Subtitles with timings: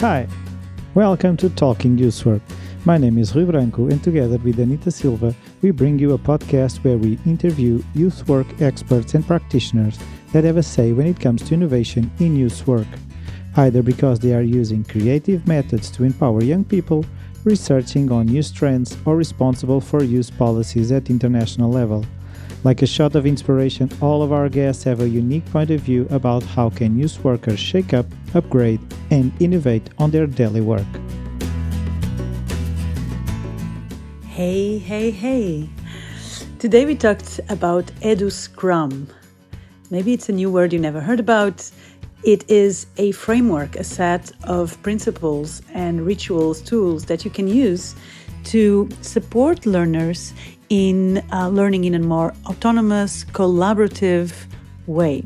[0.00, 0.26] Hi,
[0.94, 2.40] welcome to Talking Youthwork.
[2.86, 6.82] My name is Rui Branco, and together with Anita Silva, we bring you a podcast
[6.82, 9.98] where we interview youth work experts and practitioners
[10.32, 12.86] that have a say when it comes to innovation in youth work,
[13.56, 17.04] either because they are using creative methods to empower young people,
[17.44, 22.06] researching on youth trends, or responsible for youth policies at international level.
[22.62, 26.06] Like a shot of inspiration, all of our guests have a unique point of view
[26.10, 28.80] about how can youth workers shake up, upgrade,
[29.10, 30.86] and innovate on their daily work.
[34.26, 35.70] Hey, hey, hey.
[36.58, 39.08] Today we talked about Edu Scrum.
[39.90, 41.70] Maybe it's a new word you never heard about.
[42.24, 47.94] It is a framework, a set of principles and rituals, tools that you can use
[48.44, 50.34] to support learners
[50.70, 54.32] in uh, learning in a more autonomous, collaborative
[54.86, 55.24] way.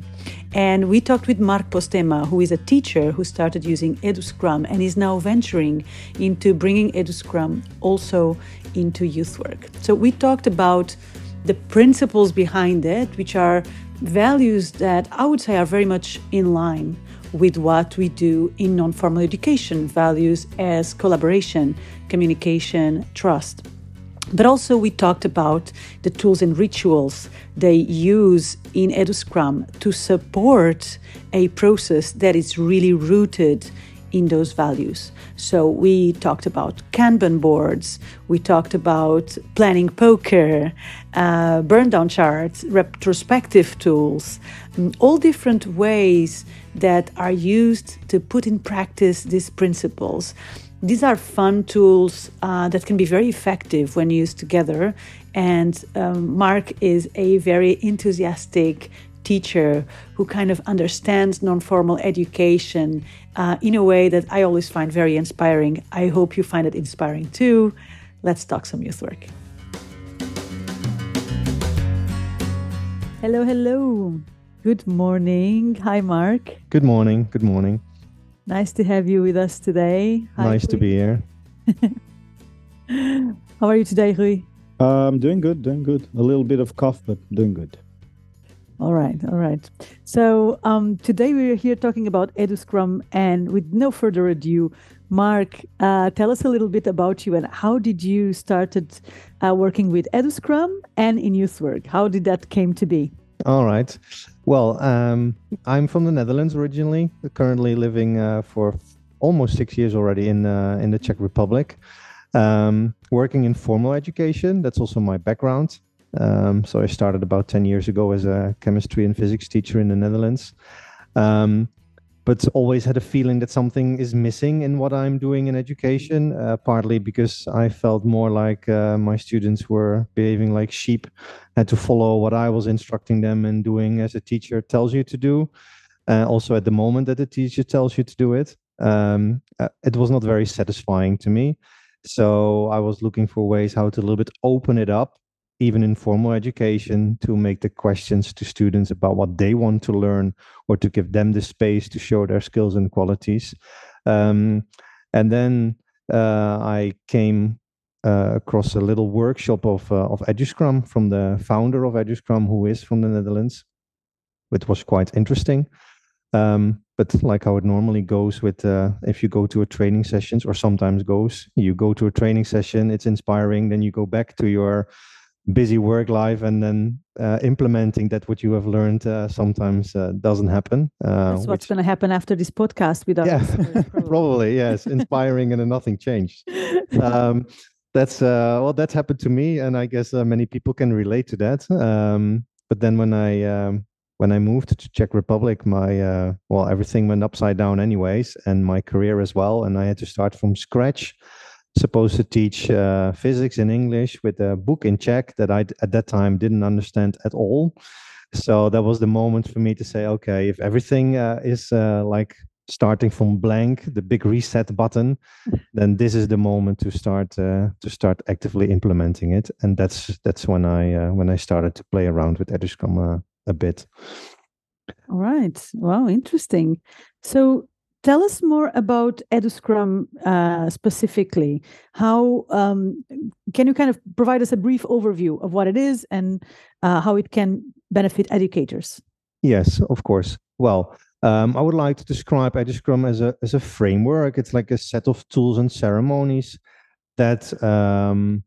[0.54, 4.80] And we talked with Mark Postema, who is a teacher who started using EduScrum and
[4.80, 5.84] is now venturing
[6.18, 8.36] into bringing EduScrum also
[8.74, 9.68] into youth work.
[9.82, 10.96] So we talked about
[11.44, 13.62] the principles behind it, which are
[13.96, 16.96] values that I would say are very much in line
[17.32, 21.76] with what we do in non formal education values as collaboration,
[22.08, 23.66] communication, trust.
[24.32, 25.70] But also, we talked about
[26.02, 30.98] the tools and rituals they use in EduScrum to support
[31.32, 33.70] a process that is really rooted
[34.12, 35.12] in those values.
[35.36, 40.72] So, we talked about Kanban boards, we talked about planning poker,
[41.12, 44.40] uh, burn down charts, retrospective tools,
[44.76, 46.44] mm, all different ways
[46.74, 50.34] that are used to put in practice these principles
[50.84, 54.94] these are fun tools uh, that can be very effective when used together.
[55.34, 58.90] And um, Mark is a very enthusiastic
[59.24, 63.02] teacher who kind of understands non-formal education
[63.36, 65.82] uh, in a way that I always find very inspiring.
[65.90, 67.74] I hope you find it inspiring too.
[68.22, 69.26] Let's talk some youth work.
[73.22, 74.20] Hello, hello.
[74.62, 75.76] Good morning.
[75.76, 76.56] Hi, Mark.
[76.68, 77.26] Good morning.
[77.30, 77.80] Good morning.
[78.46, 80.28] Nice to have you with us today.
[80.36, 80.70] Hi, nice Rui.
[80.70, 81.22] to be here.
[83.58, 84.42] How are you today, Rui?
[84.78, 86.06] Um, doing good, doing good.
[86.14, 87.78] A little bit of cough, but doing good.
[88.80, 89.70] All right, all right.
[90.04, 94.70] So um, today we're here talking about EduScrum, and with no further ado,
[95.08, 99.00] Mark, uh, tell us a little bit about you and how did you started
[99.42, 101.86] uh, working with EduScrum and in youth work?
[101.86, 103.12] How did that came to be?
[103.46, 103.96] All right.
[104.46, 107.10] Well, um, I'm from the Netherlands originally.
[107.32, 108.78] Currently living uh, for
[109.20, 111.78] almost six years already in uh, in the Czech Republic.
[112.34, 114.60] Um, working in formal education.
[114.60, 115.78] That's also my background.
[116.18, 119.88] Um, so I started about ten years ago as a chemistry and physics teacher in
[119.88, 120.52] the Netherlands.
[121.16, 121.68] Um,
[122.24, 126.32] but always had a feeling that something is missing in what I'm doing in education,
[126.32, 131.06] uh, partly because I felt more like uh, my students were behaving like sheep,
[131.56, 135.04] had to follow what I was instructing them and doing as a teacher tells you
[135.04, 135.50] to do.
[136.08, 139.68] Uh, also, at the moment that the teacher tells you to do it, um, uh,
[139.82, 141.56] it was not very satisfying to me.
[142.06, 145.18] So I was looking for ways how to a little bit open it up
[145.60, 149.92] even in formal education, to make the questions to students about what they want to
[149.92, 150.34] learn
[150.68, 153.54] or to give them the space to show their skills and qualities.
[154.06, 154.64] Um,
[155.12, 155.76] and then
[156.12, 157.58] uh, I came
[158.04, 162.66] uh, across a little workshop of, uh, of EduScrum from the founder of EduScrum, who
[162.66, 163.64] is from the Netherlands,
[164.50, 165.66] which was quite interesting.
[166.32, 170.04] Um, but like how it normally goes with uh, if you go to a training
[170.04, 174.06] sessions or sometimes goes you go to a training session it's inspiring then you go
[174.06, 174.88] back to your
[175.52, 180.12] busy work life and then uh, implementing that what you have learned uh, sometimes uh,
[180.20, 180.90] doesn't happen.
[181.04, 183.26] Uh, That's what's going to happen after this podcast with us.
[183.26, 183.44] Yeah,
[183.82, 184.08] probably.
[184.08, 184.56] probably.
[184.56, 186.48] yes, inspiring and then nothing changed.
[187.00, 187.46] Um,
[187.92, 191.26] that's uh, well, that's happened to me, and I guess uh, many people can relate
[191.28, 191.68] to that.
[191.70, 193.84] Um, but then when I um,
[194.18, 198.80] when I moved to Czech Republic, my well, everything went upside down, anyways, and my
[198.80, 201.14] career as well, and I had to start from scratch
[201.76, 205.92] supposed to teach uh, physics in English with a book in Czech that I at
[205.92, 207.74] that time didn't understand at all.
[208.32, 212.04] So that was the moment for me to say, okay, if everything uh, is uh,
[212.04, 212.34] like
[212.68, 215.18] starting from blank, the big reset button,
[215.74, 219.50] then this is the moment to start uh, to start actively implementing it.
[219.62, 223.20] And that's that's when I uh, when I started to play around with EduScrum uh,
[223.46, 223.86] a bit.
[225.08, 225.70] All right.
[225.74, 226.80] Wow, interesting.
[227.22, 227.68] So
[228.04, 231.62] Tell us more about EduScrum uh, specifically.
[231.94, 233.02] How um,
[233.54, 236.44] can you kind of provide us a brief overview of what it is and
[236.82, 239.00] uh, how it can benefit educators?
[239.40, 240.36] Yes, of course.
[240.58, 244.36] Well, um, I would like to describe EduScrum as a as a framework.
[244.36, 246.58] It's like a set of tools and ceremonies
[247.16, 248.44] that um,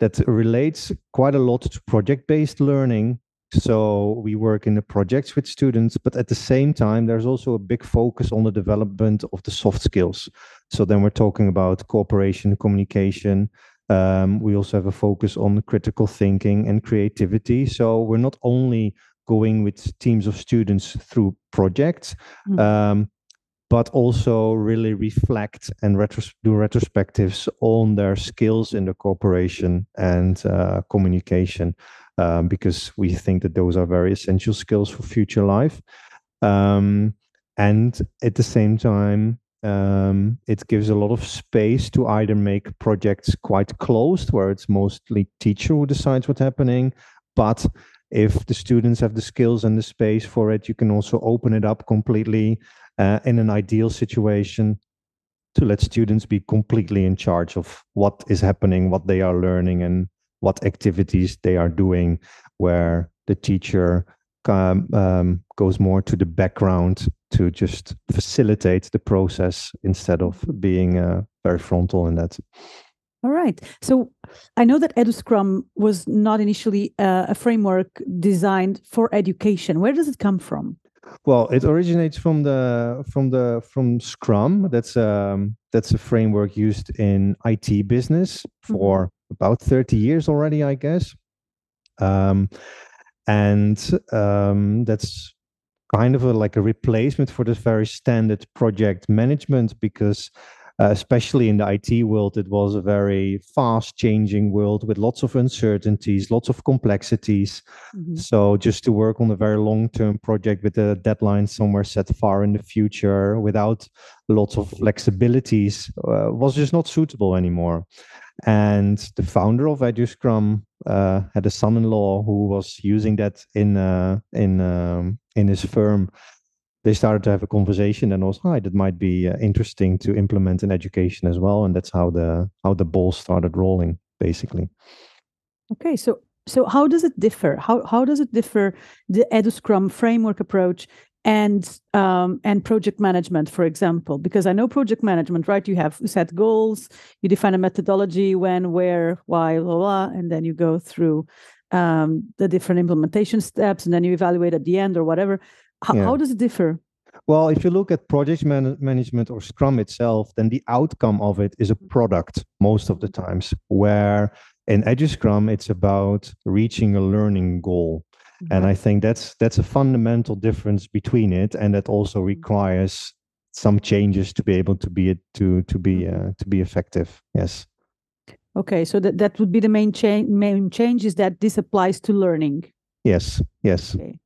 [0.00, 3.20] that relates quite a lot to project based learning.
[3.52, 7.54] So we work in the projects with students, but at the same time, there's also
[7.54, 10.28] a big focus on the development of the soft skills.
[10.70, 13.48] So then we're talking about cooperation, communication.
[13.88, 17.64] Um, we also have a focus on critical thinking and creativity.
[17.64, 18.94] So we're not only
[19.26, 22.14] going with teams of students through projects,
[22.48, 22.58] mm-hmm.
[22.58, 23.10] um,
[23.70, 30.44] but also really reflect and retros- do retrospectives on their skills in the cooperation and
[30.46, 31.74] uh, communication,
[32.18, 35.80] um, because we think that those are very essential skills for future life.
[36.42, 37.14] Um,
[37.56, 42.78] and at the same time, um, it gives a lot of space to either make
[42.78, 46.92] projects quite closed, where it's mostly teacher who decides what's happening,
[47.34, 47.66] but
[48.10, 51.52] if the students have the skills and the space for it, you can also open
[51.52, 52.58] it up completely
[52.98, 54.78] uh, in an ideal situation
[55.54, 59.82] to let students be completely in charge of what is happening, what they are learning,
[59.82, 60.08] and
[60.40, 62.18] what activities they are doing,
[62.58, 64.06] where the teacher
[64.48, 70.98] um, um, goes more to the background to just facilitate the process instead of being
[70.98, 72.38] uh, very frontal in that.
[73.24, 73.60] All right.
[73.82, 74.10] So
[74.56, 79.80] I know that EduScrum was not initially uh, a framework designed for education.
[79.80, 80.76] Where does it come from?
[81.24, 84.68] Well, it originates from the from the from Scrum.
[84.70, 89.17] That's um that's a framework used in IT business for mm-hmm.
[89.30, 91.14] About 30 years already, I guess.
[92.00, 92.48] Um,
[93.26, 95.34] and um, that's
[95.94, 100.30] kind of a, like a replacement for this very standard project management because
[100.80, 105.24] uh, especially in the IT world, it was a very fast changing world with lots
[105.24, 107.62] of uncertainties, lots of complexities.
[107.96, 108.14] Mm-hmm.
[108.14, 112.14] So, just to work on a very long term project with a deadline somewhere set
[112.14, 113.88] far in the future without
[114.28, 117.84] lots of flexibilities uh, was just not suitable anymore.
[118.46, 123.44] And the founder of EduScrum uh, had a son in law who was using that
[123.54, 126.10] in, uh, in, um, in his firm.
[126.84, 130.14] They started to have a conversation and was hi that might be uh, interesting to
[130.14, 131.64] implement in education as well.
[131.64, 134.70] And that's how the how the ball started rolling basically.
[135.72, 137.56] Okay so so how does it differ?
[137.56, 138.74] How how does it differ
[139.08, 140.88] the eduscrum framework approach
[141.24, 146.00] and um, and project management for example because i know project management right you have
[146.06, 146.88] set goals
[147.22, 151.26] you define a methodology when where why blah blah and then you go through
[151.70, 155.40] um, the different implementation steps and then you evaluate at the end or whatever
[155.84, 156.04] H- yeah.
[156.04, 156.80] How does it differ?
[157.26, 161.40] Well, if you look at project man- management or Scrum itself, then the outcome of
[161.40, 163.54] it is a product most of the times.
[163.68, 164.32] Where
[164.66, 168.04] in EduScrum, it's about reaching a learning goal.
[168.42, 168.52] Mm-hmm.
[168.52, 172.26] And I think that's that's a fundamental difference between it, and that also mm-hmm.
[172.26, 173.12] requires
[173.52, 176.28] some changes to be able to be it to to be mm-hmm.
[176.28, 177.22] uh, to be effective.
[177.34, 177.66] Yes.
[178.56, 180.28] Okay, so that that would be the main change.
[180.28, 182.64] Main change is that this applies to learning.
[183.04, 183.42] Yes.
[183.62, 183.94] Yes.
[183.94, 184.18] Okay.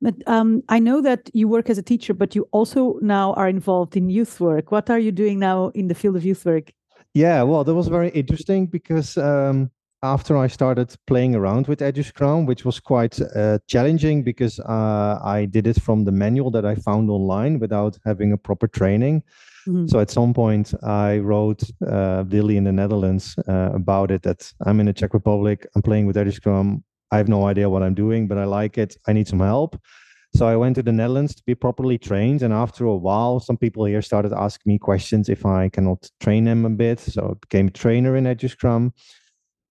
[0.00, 3.48] But um, I know that you work as a teacher, but you also now are
[3.48, 4.70] involved in youth work.
[4.70, 6.72] What are you doing now in the field of youth work?
[7.14, 9.70] Yeah, well, that was very interesting because um,
[10.02, 15.46] after I started playing around with EduScrum, which was quite uh, challenging because uh, I
[15.46, 19.22] did it from the manual that I found online without having a proper training.
[19.66, 19.88] Mm-hmm.
[19.88, 24.50] So at some point, I wrote uh, Willy in the Netherlands uh, about it that
[24.64, 26.82] I'm in the Czech Republic, I'm playing with EduScrum.
[27.10, 28.96] I have no idea what I'm doing, but I like it.
[29.06, 29.80] I need some help.
[30.34, 32.42] So I went to the Netherlands to be properly trained.
[32.42, 36.44] And after a while, some people here started asking me questions if I cannot train
[36.44, 37.00] them a bit.
[37.00, 38.92] So I became a trainer in EduScrum.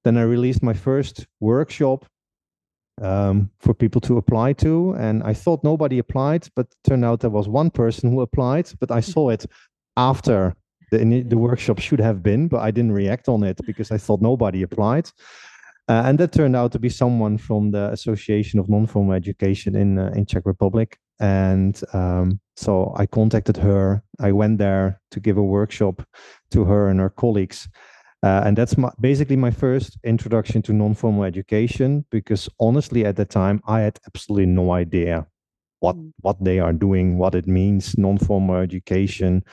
[0.07, 2.05] Then I released my first workshop
[3.01, 4.95] um, for people to apply to.
[4.97, 8.71] And I thought nobody applied, but turned out there was one person who applied.
[8.79, 9.45] But I saw it
[9.97, 10.55] after
[10.91, 14.21] the, the workshop should have been, but I didn't react on it because I thought
[14.21, 15.11] nobody applied.
[15.89, 19.99] Uh, and that turned out to be someone from the Association of Non-Formal Education in
[19.99, 20.97] uh, in Czech Republic.
[21.19, 24.03] And um, so I contacted her.
[24.21, 26.01] I went there to give a workshop
[26.51, 27.67] to her and her colleagues.
[28.23, 33.25] Uh, and that's my, basically my first introduction to non-formal education because honestly at the
[33.25, 35.23] time i had absolutely no idea
[35.81, 36.11] what mm.
[36.21, 39.43] what they are doing what it means non-formal education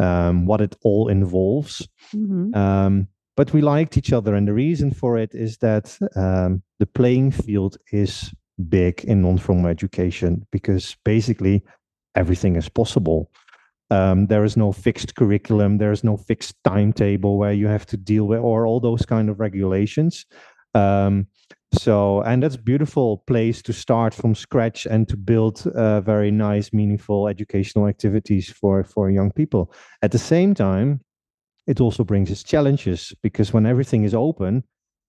[0.00, 2.54] um, what it all involves mm-hmm.
[2.54, 3.08] um,
[3.38, 7.30] but we liked each other and the reason for it is that um, the playing
[7.30, 8.34] field is
[8.68, 11.62] big in non-formal education because basically
[12.14, 13.30] everything is possible
[13.90, 17.96] um, there is no fixed curriculum there is no fixed timetable where you have to
[17.96, 20.26] deal with or all those kind of regulations.
[20.74, 21.26] Um,
[21.72, 26.72] so and that's beautiful place to start from scratch and to build uh, very nice
[26.72, 29.72] meaningful educational activities for for young people.
[30.02, 31.00] At the same time
[31.66, 34.64] it also brings its challenges because when everything is open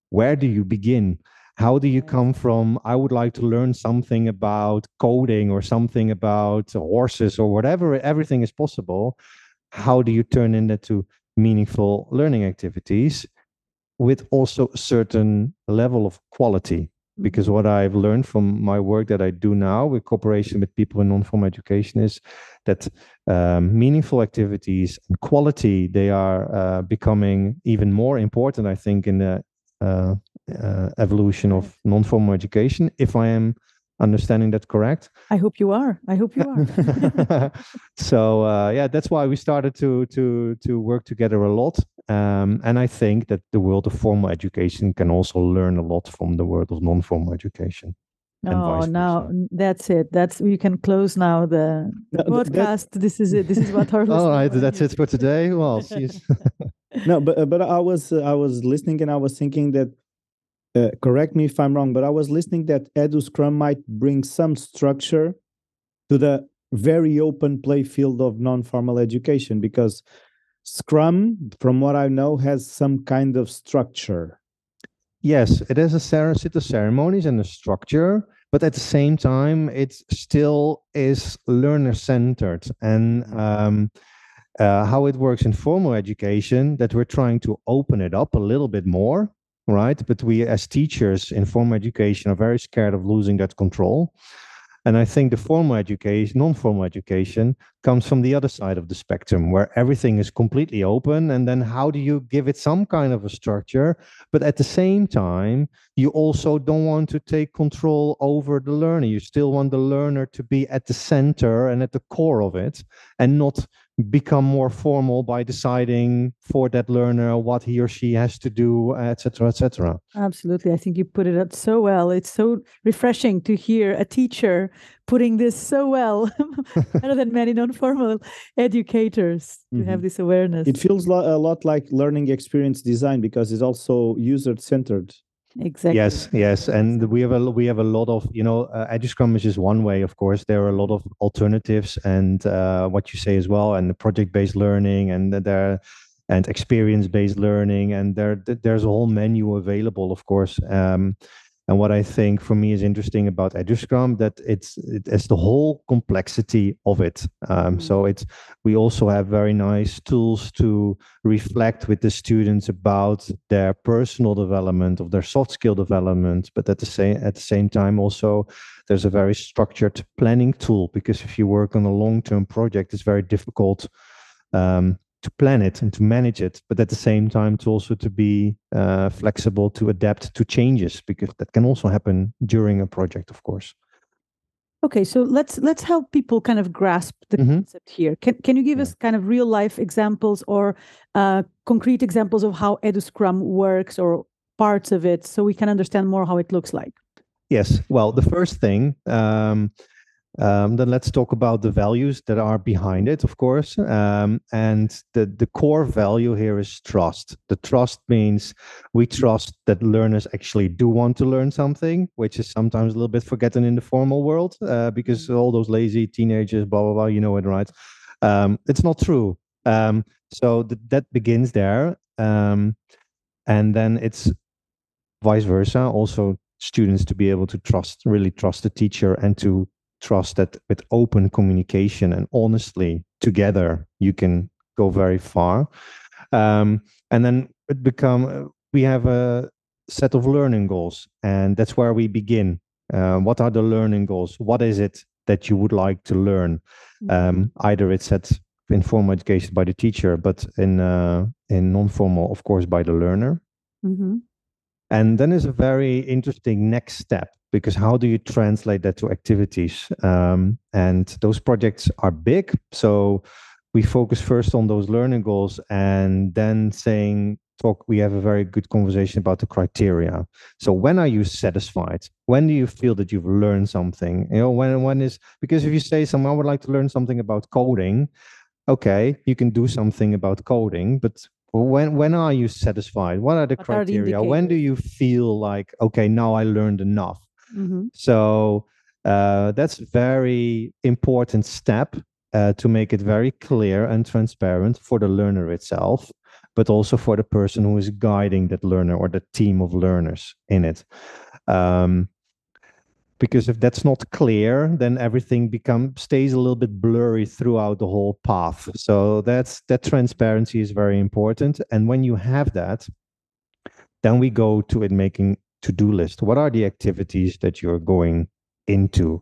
[0.09, 1.17] where do you begin
[1.55, 6.11] how do you come from i would like to learn something about coding or something
[6.11, 9.17] about horses or whatever everything is possible
[9.71, 11.05] how do you turn into
[11.37, 13.25] meaningful learning activities
[13.97, 16.89] with also a certain level of quality
[17.21, 17.55] because mm-hmm.
[17.55, 21.09] what i've learned from my work that i do now with cooperation with people in
[21.09, 22.19] non-formal education is
[22.65, 22.87] that
[23.27, 29.17] um, meaningful activities and quality they are uh, becoming even more important i think in
[29.19, 29.43] the
[29.81, 30.15] uh,
[30.49, 33.55] uh, evolution of non-formal education if i am
[33.99, 37.51] understanding that correct i hope you are i hope you are
[37.97, 41.77] so uh, yeah that's why we started to to to work together a lot
[42.09, 46.07] um, and i think that the world of formal education can also learn a lot
[46.07, 47.95] from the world of non-formal education
[48.47, 50.11] Oh, now that's it.
[50.11, 52.89] That's you can close now the, the no, podcast.
[52.89, 53.47] That, this is it.
[53.47, 54.01] This is what our.
[54.11, 55.51] All right, that's it for today.
[55.53, 55.83] Well,
[57.05, 59.93] no, but but I was uh, I was listening and I was thinking that
[60.75, 64.23] uh, correct me if I'm wrong, but I was listening that Edu Scrum might bring
[64.23, 65.35] some structure
[66.09, 70.03] to the very open play field of non-formal education because
[70.63, 74.39] Scrum, from what I know, has some kind of structure.
[75.21, 79.69] Yes, it has a set of ceremonies and a structure, but at the same time,
[79.69, 82.65] it still is learner centered.
[82.81, 83.91] And um,
[84.59, 88.39] uh, how it works in formal education, that we're trying to open it up a
[88.39, 89.31] little bit more
[89.67, 90.01] right?
[90.05, 94.13] But we, as teachers in formal education, are very scared of losing that control.
[94.83, 98.87] And I think the formal education, non formal education, comes from the other side of
[98.89, 101.29] the spectrum where everything is completely open.
[101.29, 103.95] And then how do you give it some kind of a structure?
[104.31, 109.05] But at the same time, you also don't want to take control over the learner.
[109.05, 112.55] You still want the learner to be at the center and at the core of
[112.55, 112.83] it
[113.19, 113.67] and not
[114.03, 118.95] become more formal by deciding for that learner what he or she has to do
[118.95, 120.71] etc etc absolutely.
[120.71, 122.11] I think you put it out so well.
[122.11, 124.71] It's so refreshing to hear a teacher
[125.07, 126.31] putting this so well
[126.93, 128.19] better than many non-formal
[128.57, 129.89] educators to mm-hmm.
[129.89, 130.67] have this awareness.
[130.67, 135.13] It feels a lot like learning experience design because it's also user centered
[135.59, 135.97] exactly.
[135.97, 139.43] Yes yes and we have a we have a lot of you know uh, is
[139.43, 140.45] just one way of course.
[140.45, 143.93] There are a lot of alternatives and uh, what you say as well and the
[143.93, 145.79] project based learning and there
[146.29, 150.59] and experience based learning and there there's a whole menu available of course.
[150.69, 151.15] Um,
[151.71, 155.85] and what I think for me is interesting about EduScrum that it's it's the whole
[155.87, 157.25] complexity of it.
[157.47, 157.79] Um, mm-hmm.
[157.79, 158.25] So it's
[158.65, 164.99] we also have very nice tools to reflect with the students about their personal development
[164.99, 168.47] of their soft skill development, but at the same at the same time also
[168.89, 172.93] there's a very structured planning tool because if you work on a long term project,
[172.93, 173.87] it's very difficult
[174.51, 177.95] um, to plan it and to manage it but at the same time to also
[177.95, 182.87] to be uh, flexible to adapt to changes because that can also happen during a
[182.87, 183.73] project of course
[184.83, 187.53] okay so let's let's help people kind of grasp the mm-hmm.
[187.53, 188.83] concept here can, can you give yeah.
[188.83, 190.75] us kind of real life examples or
[191.15, 194.25] uh, concrete examples of how eduscrum works or
[194.57, 196.93] parts of it so we can understand more how it looks like
[197.49, 199.71] yes well the first thing um,
[200.39, 203.77] um, then let's talk about the values that are behind it, of course.
[203.77, 207.35] Um, and the, the core value here is trust.
[207.49, 208.53] The trust means
[208.93, 213.09] we trust that learners actually do want to learn something, which is sometimes a little
[213.09, 215.35] bit forgotten in the formal world uh, because mm-hmm.
[215.35, 217.69] all those lazy teenagers, blah, blah, blah, you know it, right?
[218.21, 219.37] Um, it's not true.
[219.65, 221.97] Um, so th- that begins there.
[222.17, 222.77] Um,
[223.47, 224.31] and then it's
[225.23, 225.81] vice versa.
[225.81, 229.67] Also, students to be able to trust, really trust the teacher and to
[230.01, 235.67] trust that with open communication and honestly together you can go very far.
[236.31, 239.49] Um, and then it become we have a
[239.89, 242.59] set of learning goals and that's where we begin.
[242.93, 244.35] Uh, what are the learning goals?
[244.39, 246.61] What is it that you would like to learn?
[247.03, 247.29] Mm-hmm.
[247.29, 248.31] um, either it's set
[248.69, 252.93] in formal education by the teacher but in uh, in non-formal of course by the
[252.93, 253.41] learner.
[253.83, 254.17] Mm-hmm.
[254.91, 259.09] and then is a very interesting next step because how do you translate that to
[259.09, 259.91] activities?
[260.03, 262.57] Um, and those projects are big.
[262.71, 263.23] So
[263.73, 268.43] we focus first on those learning goals and then saying, talk, we have a very
[268.43, 270.25] good conversation about the criteria.
[270.59, 272.07] So when are you satisfied?
[272.25, 274.27] When do you feel that you've learned something?
[274.31, 277.19] You know, when, when is, because if you say someone would like to learn something
[277.19, 278.09] about coding,
[278.67, 283.45] okay, you can do something about coding, but when when are you satisfied what are
[283.45, 287.19] the What are the criteria when do you feel like okay now i learned enough
[287.55, 287.89] Mhm.
[287.93, 288.65] so
[289.05, 291.95] uh, that's very important step
[292.33, 296.11] uh, to make it very clear and transparent for the learner itself
[296.55, 300.35] but also for the person who is guiding that learner or the team of learners
[300.49, 300.83] in it.
[301.47, 302.09] Um,
[303.19, 307.87] because if that's not clear then everything become stays a little bit blurry throughout the
[307.87, 308.69] whole path.
[308.75, 311.61] So that's that transparency is very important.
[311.71, 312.87] And when you have that
[314.03, 316.21] then we go to it making to-do list.
[316.21, 318.27] What are the activities that you're going
[318.67, 319.21] into?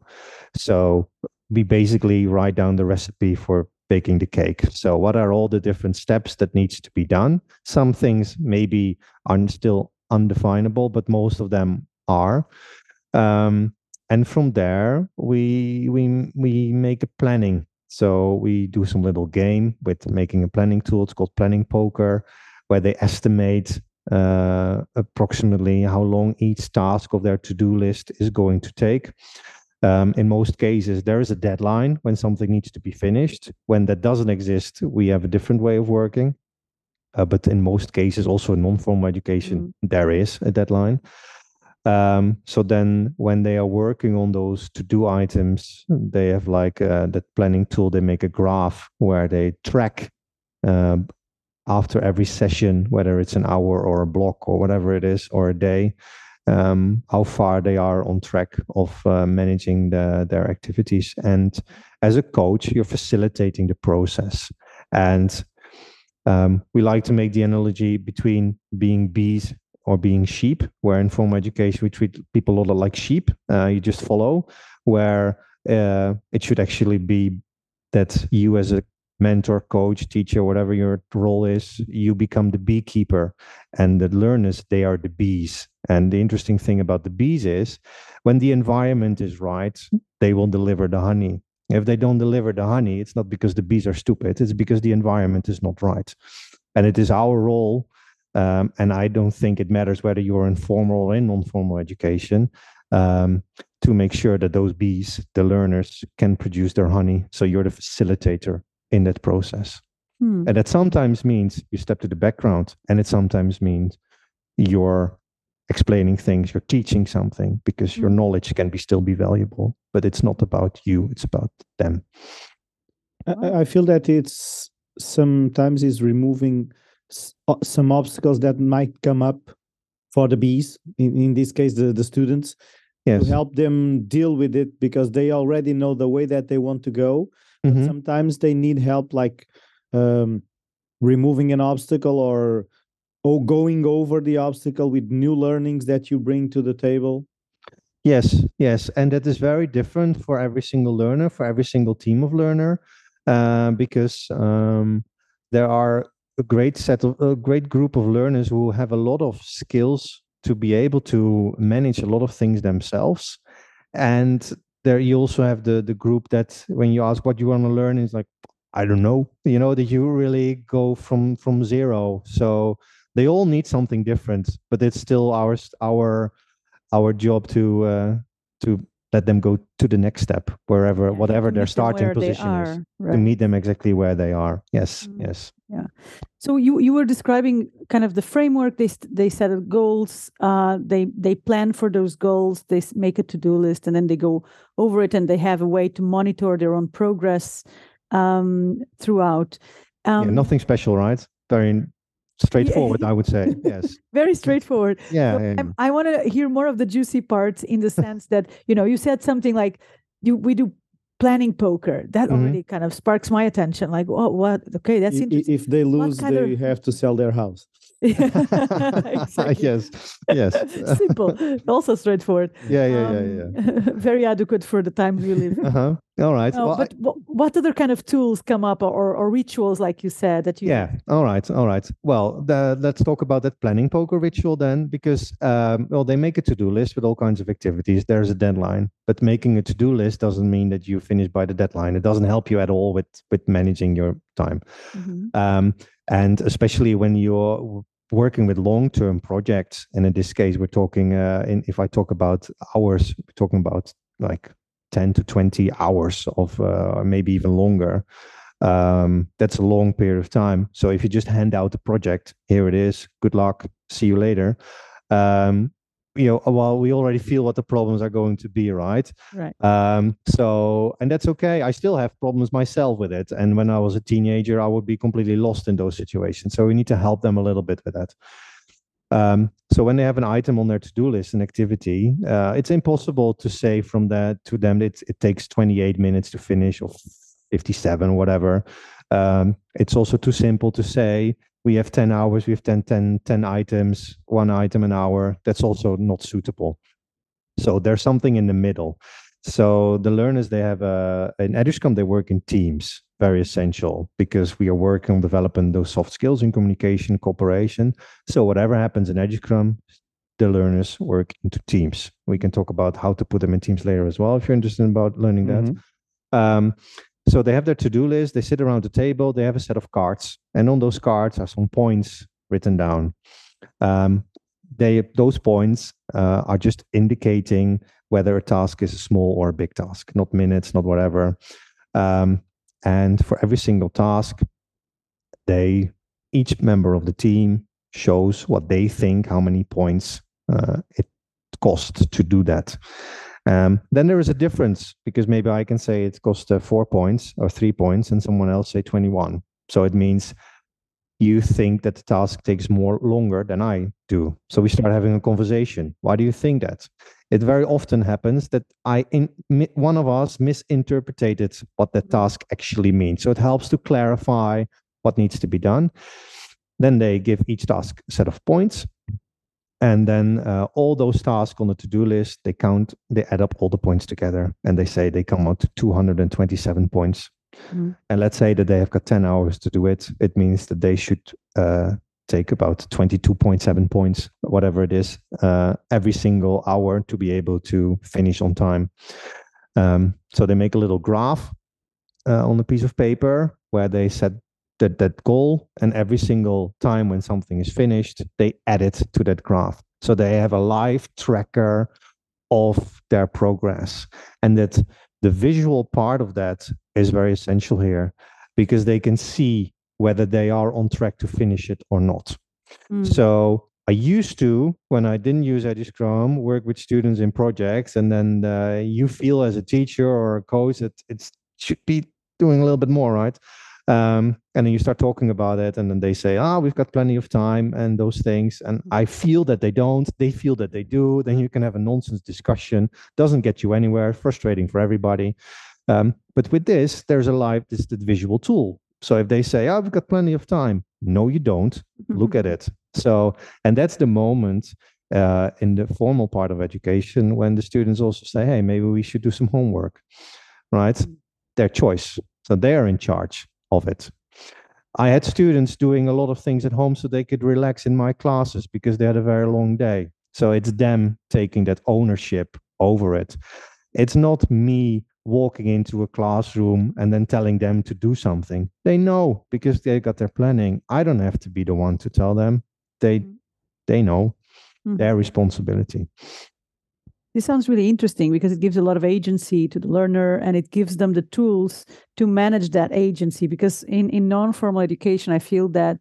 [0.56, 1.10] So
[1.50, 4.62] we basically write down the recipe for baking the cake.
[4.70, 7.42] So what are all the different steps that needs to be done?
[7.66, 12.48] Some things maybe are still undefinable but most of them are.
[13.14, 13.74] Um,
[14.10, 17.66] and from there we we we make a planning.
[17.88, 21.04] So we do some little game with making a planning tool.
[21.04, 22.24] It's called planning poker
[22.68, 23.82] where they estimate
[24.12, 29.12] uh, approximately how long each task of their to-do list is going to take.
[29.82, 33.52] Um, in most cases there is a deadline when something needs to be finished.
[33.68, 36.36] When that doesn't exist we have a different way of working.
[37.16, 41.00] Uh, but in most cases also in non-formal education there is a deadline.
[41.86, 46.82] Um, so then when they are working on those to do items they have like
[46.82, 50.12] uh, that planning tool they make a graph where they track
[50.68, 50.98] uh,
[51.70, 55.50] after every session whether it's an hour or a block or whatever it is or
[55.50, 55.94] a day
[56.48, 61.60] um, how far they are on track of uh, managing the, their activities and
[62.02, 64.52] as a coach you're facilitating the process
[64.92, 65.46] and
[66.26, 69.54] um, we like to make the analogy between being bees
[69.86, 73.32] or being sheep, where in formal education we treat people a lot like sheep.
[73.52, 74.48] Uh, you just follow,
[74.84, 77.32] where uh, it should actually be
[77.94, 78.84] that you, as a
[79.20, 83.34] mentor, coach, teacher, whatever your role is, you become the beekeeper,
[83.78, 85.68] and the learners they are the bees.
[85.88, 87.80] And the interesting thing about the bees is,
[88.24, 89.80] when the environment is right,
[90.20, 91.42] they will deliver the honey.
[91.70, 94.82] If they don't deliver the honey, it's not because the bees are stupid; it's because
[94.82, 96.14] the environment is not right.
[96.76, 97.88] And it is our role
[98.36, 102.50] um, and I don't think it matters whether you're in formal or in non-formal education
[102.92, 103.44] um,
[103.82, 107.26] to make sure that those bees, the learners, can produce their honey.
[107.32, 109.82] So you're the facilitator in that process.
[110.20, 110.44] Hmm.
[110.48, 113.98] And that sometimes means you step to the background, and it sometimes means
[114.58, 115.18] you're
[115.70, 118.16] explaining things, you're teaching something because your Mm.
[118.16, 122.04] knowledge can be still be valuable, but it's not about you, it's about them.
[123.28, 126.72] I- I, I feel that it's sometimes is removing
[127.12, 129.52] s- o- some obstacles that might come up
[130.12, 130.78] for the bees.
[130.98, 132.56] In, in this case, the, the students
[133.06, 133.24] Yes.
[133.24, 136.84] to help them deal with it because they already know the way that they want
[136.84, 137.30] to go.
[137.68, 137.86] But Mhm.
[137.86, 139.48] sometimes they need help, like
[139.94, 140.44] um,
[141.02, 142.68] removing an obstacle or
[143.24, 147.26] or going over the obstacle with new learnings that you bring to the table.
[148.04, 152.24] Yes, yes, and that is very different for every single learner, for every single team
[152.24, 152.80] of learner,
[153.28, 155.04] uh, because um,
[155.52, 159.22] there are a great set of a great group of learners who have a lot
[159.22, 163.38] of skills to be able to manage a lot of things themselves,
[163.94, 167.64] and there you also have the the group that when you ask what you want
[167.64, 168.28] to learn is like
[168.74, 172.22] I don't know, you know, that you really go from from zero.
[172.26, 172.78] So
[173.16, 176.32] they all need something different, but it's still our our
[176.94, 178.16] our job to uh,
[178.62, 182.80] to let them go to the next step wherever Yeah, whatever their starting position is
[183.02, 185.28] are, to meet them exactly where they are yes Mm.
[185.28, 185.52] yes
[186.40, 188.78] So you you were describing kind of the framework.
[188.78, 190.32] They they set up goals.
[190.40, 192.64] Uh, they they plan for those goals.
[192.68, 194.44] They make a to do list, and then they go
[194.78, 197.64] over it, and they have a way to monitor their own progress
[198.12, 199.60] um, throughout.
[200.06, 201.84] Um, yeah nothing special right very
[202.48, 204.96] straightforward i would say yes Very straightforward.
[205.12, 208.28] yeah, So yeah, I want to hear more of the juicy parts in the sense
[208.34, 209.76] that you know you said something like
[210.26, 210.72] you we do
[211.24, 212.00] planning poker.
[212.16, 212.36] That Mhm.
[212.36, 213.92] already kind of sparks my attention.
[213.92, 214.62] Like, oh, what?
[214.78, 215.54] Okay, that's interesting.
[215.60, 217.68] If they lose, they of- have to sell their house.
[219.68, 219.90] yes
[220.32, 220.54] yes
[220.98, 222.52] Simple, also straightforward.
[222.70, 225.58] yeah yeah yeah yeah Um, very adequate for the time we live.
[225.60, 229.16] uh-huh all right No, Well, but wha- what other kind of tools come up or,
[229.16, 231.90] or rituals, like you said, that you yeah all right all right.
[232.04, 236.38] Well the, let's talk about that planning poker ritual then because um, well they make
[236.38, 238.06] a to-do list with all kinds of activities.
[238.06, 241.54] There's a deadline but making a to-do list doesn't mean that you finish by the
[241.54, 241.96] deadline.
[241.96, 244.62] It doesn't help you at all with with managing your time.
[244.96, 245.36] Mhm.
[245.36, 245.74] um,
[246.12, 251.46] and especially when you're working with long-term projects and in this case we're talking uh,
[251.48, 254.52] in, if i talk about hours we're talking about like
[254.92, 258.06] 10 to 20 hours of uh, maybe even longer
[258.62, 260.70] um, that's a long period of time.
[260.74, 264.18] So if you just hand out the project, here it is, good luck, see you
[264.18, 264.58] later.
[265.10, 265.72] Um,
[266.16, 269.12] you know, well, we already feel what the problems are going to be, right?
[269.34, 269.54] Right.
[269.62, 271.62] Um, so, and that's okay.
[271.62, 273.32] I still have problems myself with it.
[273.32, 276.56] And when I was a teenager, I would be completely lost in those situations.
[276.56, 278.14] So we need to help them a little bit with that.
[279.12, 282.72] Um, so when they have an item on their to-do list, an activity, uh, it's
[282.72, 286.90] impossible to say from that to them that it takes 28 minutes to finish or
[287.52, 288.64] 57, whatever.
[289.12, 293.20] Um, it's also too simple to say we have 10 hours, we have 10, 10,
[293.26, 295.38] 10 items, one item an hour.
[295.46, 296.80] That's also not suitable.
[297.60, 299.00] So there's something in the middle.
[299.44, 304.60] So the learners, they have a, in EduScrum, they work in teams, very essential because
[304.60, 307.94] we are working on developing those soft skills in communication, cooperation.
[308.28, 309.78] So whatever happens in EduScrum,
[310.40, 312.12] the learners work into teams.
[312.28, 314.56] We can talk about how to put them in teams later as well, if you're
[314.56, 315.74] interested about learning mm-hmm.
[316.32, 316.38] that.
[316.38, 316.76] Um,
[317.28, 319.78] so they have their to-do list, they sit around the table, they have a set
[319.78, 323.14] of cards, and on those cards are some points written down.
[323.82, 324.24] Um,
[324.76, 329.54] they those points uh, are just indicating whether a task is a small or a
[329.54, 331.38] big task, not minutes, not whatever.
[331.94, 332.42] Um,
[332.84, 334.42] and for every single task,
[335.48, 335.92] they
[336.32, 341.08] each member of the team shows what they think how many points uh, it
[341.62, 342.78] costs to do that.
[343.46, 346.86] Um, then there is a difference because maybe I can say it costs uh, four
[346.86, 349.42] points or three points, and someone else say twenty-one.
[349.70, 350.36] So it means
[351.20, 354.38] you think that the task takes more longer than I do.
[354.50, 355.96] So we start having a conversation.
[356.02, 356.88] Why do you think that?
[357.32, 359.30] It very often happens that I in,
[359.76, 363.24] one of us misinterpreted what the task actually means.
[363.24, 364.66] So it helps to clarify
[365.04, 365.92] what needs to be done.
[366.80, 368.88] Then they give each task a set of points.
[369.82, 373.56] And then uh, all those tasks on the to-do list, they count, they add up
[373.60, 377.30] all the points together, and they say they come out to 227 points
[377.74, 377.96] Mm.
[378.10, 380.10] And let's say that they have got 10 hours to do it.
[380.20, 381.22] It means that they should
[381.56, 381.94] uh,
[382.30, 388.00] take about 22.7 points, whatever it is, uh, every single hour to be able to
[388.04, 388.90] finish on time.
[389.76, 391.52] Um, so they make a little graph
[392.28, 394.34] uh, on a piece of paper where they set
[394.80, 399.24] that, that goal, and every single time when something is finished, they add it to
[399.26, 399.84] that graph.
[400.02, 401.90] So they have a live tracker
[402.50, 404.08] of their progress,
[404.42, 404.82] and that
[405.22, 408.14] the visual part of that is very essential here
[408.56, 412.36] because they can see whether they are on track to finish it or not.
[412.92, 413.06] Mm.
[413.06, 418.12] So I used to, when I didn't use EduScrum, work with students in projects, and
[418.12, 422.06] then uh, you feel as a teacher or a coach that it should be
[422.38, 423.38] doing a little bit more, right?
[423.90, 426.76] Um, and then you start talking about it, and then they say, "Ah, oh, we've
[426.76, 428.62] got plenty of time," and those things.
[428.62, 430.08] And I feel that they don't.
[430.20, 431.24] They feel that they do.
[431.24, 432.92] Then you can have a nonsense discussion.
[433.18, 434.14] Doesn't get you anywhere.
[434.14, 435.36] Frustrating for everybody.
[435.88, 438.80] Um, but with this, there's a live, this the visual tool.
[439.02, 441.82] So if they say, "Oh, we've got plenty of time," no, you don't.
[442.10, 442.68] Look at it.
[442.94, 444.74] So, and that's the moment
[445.14, 449.04] uh, in the formal part of education when the students also say, "Hey, maybe we
[449.04, 450.02] should do some homework,"
[450.72, 450.96] right?
[450.96, 451.16] Mm.
[451.56, 452.20] Their choice.
[452.44, 454.10] So they are in charge of it.
[454.98, 457.96] I had students doing a lot of things at home so they could relax in
[457.96, 460.10] my classes because they had a very long day.
[460.34, 463.38] So it's them taking that ownership over it.
[463.94, 468.70] It's not me walking into a classroom and then telling them to do something.
[468.84, 470.82] They know because they got their planning.
[470.90, 472.64] I don't have to be the one to tell them.
[473.02, 473.32] They mm-hmm.
[473.88, 474.36] they know
[474.86, 474.98] mm-hmm.
[474.98, 476.08] their responsibility.
[477.36, 480.58] This sounds really interesting because it gives a lot of agency to the learner and
[480.58, 481.86] it gives them the tools
[482.18, 483.46] to manage that agency.
[483.46, 486.00] Because in, in non-formal education, I feel that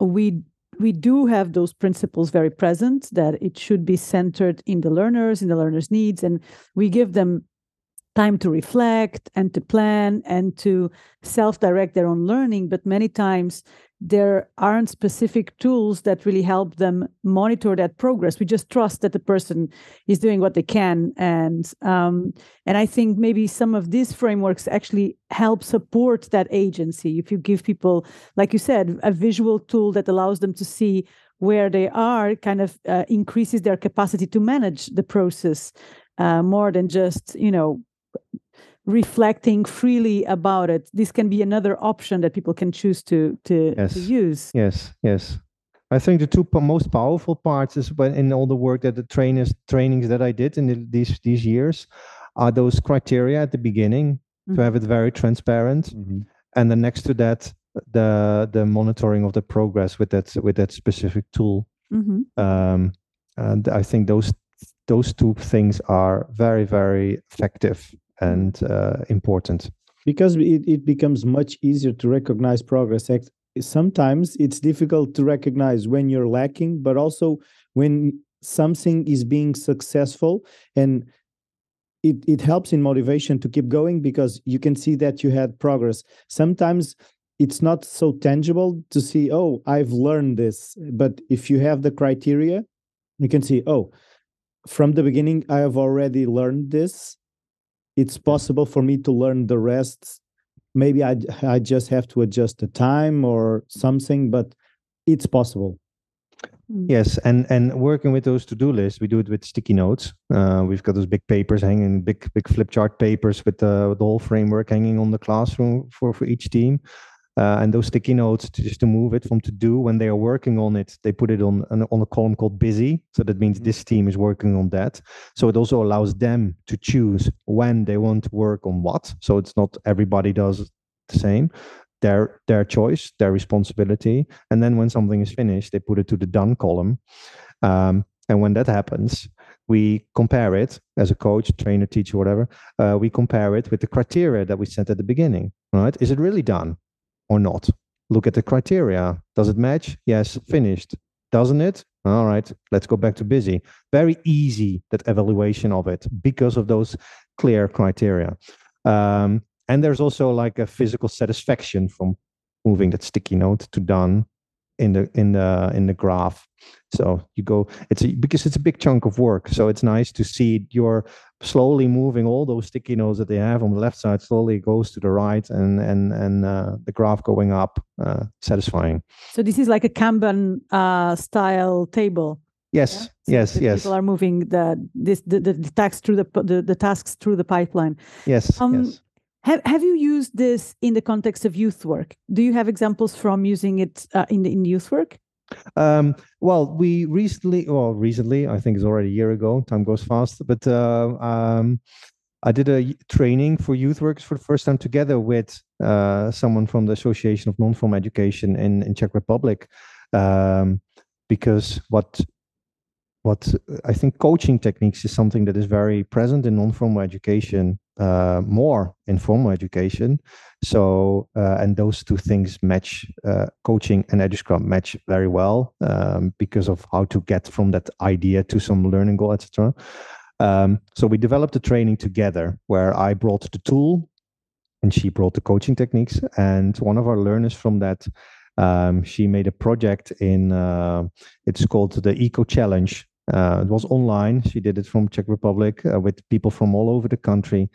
[0.00, 0.42] we
[0.78, 5.42] we do have those principles very present that it should be centered in the learners,
[5.42, 6.40] in the learners' needs, and
[6.74, 7.44] we give them
[8.18, 10.90] time to reflect and to plan and to
[11.22, 12.68] self-direct their own learning.
[12.68, 13.62] But many times
[14.00, 18.40] there aren't specific tools that really help them monitor that progress.
[18.40, 19.68] We just trust that the person
[20.08, 22.32] is doing what they can, and um,
[22.66, 27.18] and I think maybe some of these frameworks actually help support that agency.
[27.18, 31.06] If you give people, like you said, a visual tool that allows them to see
[31.38, 35.72] where they are, kind of uh, increases their capacity to manage the process
[36.18, 37.80] uh, more than just you know
[38.88, 43.74] reflecting freely about it this can be another option that people can choose to to,
[43.76, 43.92] yes.
[43.92, 45.38] to use yes yes
[45.90, 49.02] i think the two most powerful parts is when in all the work that the
[49.02, 51.86] trainers trainings that i did in the, these these years
[52.36, 54.54] are those criteria at the beginning mm-hmm.
[54.54, 56.20] to have it very transparent mm-hmm.
[56.56, 57.52] and then next to that
[57.92, 62.20] the the monitoring of the progress with that with that specific tool mm-hmm.
[62.42, 62.90] um,
[63.36, 64.32] and i think those
[64.88, 69.70] those two things are very very effective and uh, important.
[70.04, 73.10] because it, it becomes much easier to recognize progress.
[73.60, 77.38] Sometimes it's difficult to recognize when you're lacking but also
[77.74, 80.44] when something is being successful
[80.76, 81.04] and
[82.02, 85.58] it, it helps in motivation to keep going because you can see that you had
[85.58, 86.02] progress.
[86.28, 86.96] Sometimes
[87.38, 90.76] it's not so tangible to see oh i've learned this.
[90.92, 92.64] But if you have the criteria
[93.18, 93.90] you can see oh
[94.68, 97.16] from the beginning i have already learned this
[97.96, 100.20] it's possible for me to learn the rest
[100.74, 104.54] maybe i i just have to adjust the time or something but
[105.06, 105.78] it's possible
[106.70, 106.86] mm.
[106.88, 110.12] Yes, and and working with those to-do lists, we do it with sticky notes.
[110.30, 113.98] Uh, we've got those big papers hanging, big big flip chart papers with the, with
[113.98, 116.78] the whole framework hanging on the classroom for for each team.
[117.38, 120.08] Uh, and those sticky notes to just to move it from to do when they
[120.08, 123.00] are working on it they put it on on a column called busy.
[123.14, 123.64] So that means mm-hmm.
[123.64, 125.00] this team is working on that.
[125.36, 129.14] So it also allows them to choose when they want to work on what.
[129.20, 130.68] So it's not everybody does
[131.08, 131.50] the same.
[132.02, 134.26] Their their choice their responsibility.
[134.50, 136.98] And then when something is finished they put it to the done column.
[137.62, 139.28] Um, and when that happens
[139.68, 142.48] we compare it as a coach trainer teacher whatever.
[142.80, 145.96] Uh, we compare it with the criteria that we set at the beginning right?
[146.00, 146.76] Is it really done
[147.28, 147.68] or not.
[148.10, 149.22] Look at the criteria.
[149.36, 149.96] Does it match?
[150.06, 150.94] Yes, finished.
[151.30, 151.84] Doesn't it?
[152.04, 153.60] All right, let's go back to busy.
[153.92, 156.96] Very easy that evaluation of it because of those
[157.36, 158.36] clear criteria.
[158.84, 162.16] Um, and there's also like a physical satisfaction from
[162.64, 164.24] moving that sticky note to done
[164.78, 166.46] in the in the in the graph.
[166.94, 169.48] So you go it's a, because it's a big chunk of work.
[169.48, 171.04] So it's nice to see you're
[171.40, 174.90] slowly moving all those sticky notes that they have on the left side slowly goes
[174.92, 179.02] to the right and and and uh, the graph going up uh, satisfying.
[179.32, 182.40] So this is like a kanban uh, style table.
[182.72, 183.00] Yes yeah?
[183.00, 183.78] so yes yes.
[183.80, 187.36] people are moving the this the, the, the tasks through the, the the tasks through
[187.36, 187.96] the pipeline.
[188.26, 189.00] Yes um, yes
[189.44, 192.14] have, have you used this in the context of youth work?
[192.32, 195.18] Do you have examples from using it uh, in, in youth work?
[195.76, 200.04] Um, well, we recently, well, recently, I think it's already a year ago, time goes
[200.04, 201.80] fast, but uh, um,
[202.42, 206.66] I did a training for youth workers for the first time together with uh, someone
[206.66, 209.68] from the Association of Non-Formal Education in, in Czech Republic.
[210.12, 210.80] Um,
[211.28, 212.20] because what
[213.22, 218.42] what I think coaching techniques is something that is very present in non-formal education uh,
[218.46, 220.20] more in formal education.
[220.62, 226.34] So, uh, and those two things match, uh, coaching and EduScrum match very well um,
[226.38, 229.74] because of how to get from that idea to some learning goal, etc.
[230.40, 234.08] Um, so we developed a training together where I brought the tool
[234.82, 236.20] and she brought the coaching techniques.
[236.36, 238.06] And one of our learners from that,
[238.56, 241.04] um, she made a project in, uh,
[241.46, 243.06] it's called the Eco Challenge.
[243.32, 244.42] Uh, it was online.
[244.42, 247.68] She did it from Czech Republic uh, with people from all over the country,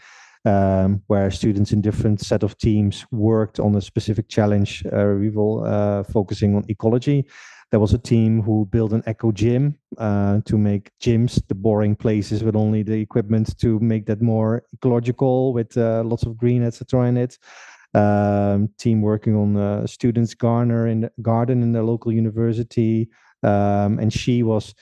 [0.46, 4.84] um, where students in different set of teams worked on a specific challenge.
[4.92, 7.26] Uh, we will uh, focusing on ecology.
[7.70, 11.96] There was a team who built an eco gym uh, to make gyms the boring
[11.96, 16.63] places with only the equipment to make that more ecological with uh, lots of green
[16.63, 17.08] etc.
[17.08, 17.38] in it.
[17.96, 23.08] Um, team working on students' gardener in the garden in the local university,
[23.44, 24.74] um, and she was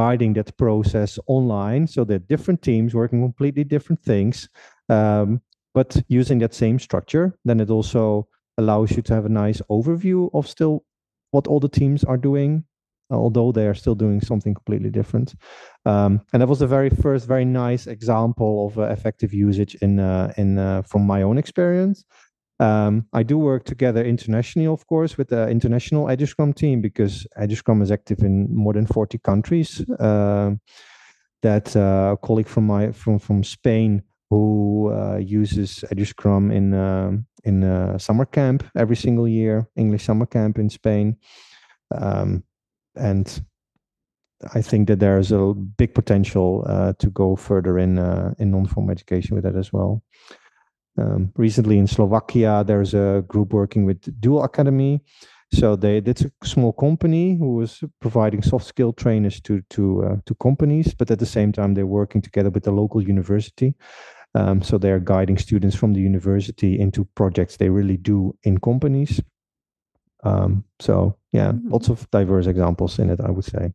[0.00, 4.48] guiding that process online so that different teams working completely different things
[4.90, 5.40] um,
[5.74, 8.28] but using that same structure then it also
[8.58, 10.84] allows you to have a nice overview of still
[11.30, 12.64] what all the teams are doing
[13.10, 15.34] although they are still doing something completely different.
[15.84, 20.00] Um, and that was the very first very nice example of uh, effective usage in
[20.00, 22.04] uh, in uh, from my own experience
[22.58, 27.82] um, I do work together internationally, of course, with the international EduScrum team because EduScrum
[27.82, 29.84] is active in more than 40 countries.
[29.98, 30.52] Uh,
[31.42, 37.26] that uh, a colleague from my from from Spain who uh, uses EduScrum in um,
[37.44, 41.16] in summer camp every single year, English summer camp in Spain,
[41.94, 42.42] um,
[42.96, 43.44] and
[44.54, 48.92] I think that there's a big potential uh, to go further in uh, in non-formal
[48.92, 50.02] education with that as well.
[50.98, 55.02] Um, recently in Slovakia, there's a group working with Dual Academy.
[55.52, 60.16] So they it's a small company who was providing soft skill trainers to to uh,
[60.26, 63.74] to companies, but at the same time they're working together with the local university.
[64.34, 69.22] Um, so they're guiding students from the university into projects they really do in companies.
[70.24, 71.70] Um, so yeah, mm-hmm.
[71.70, 73.72] lots of diverse examples in it, I would say.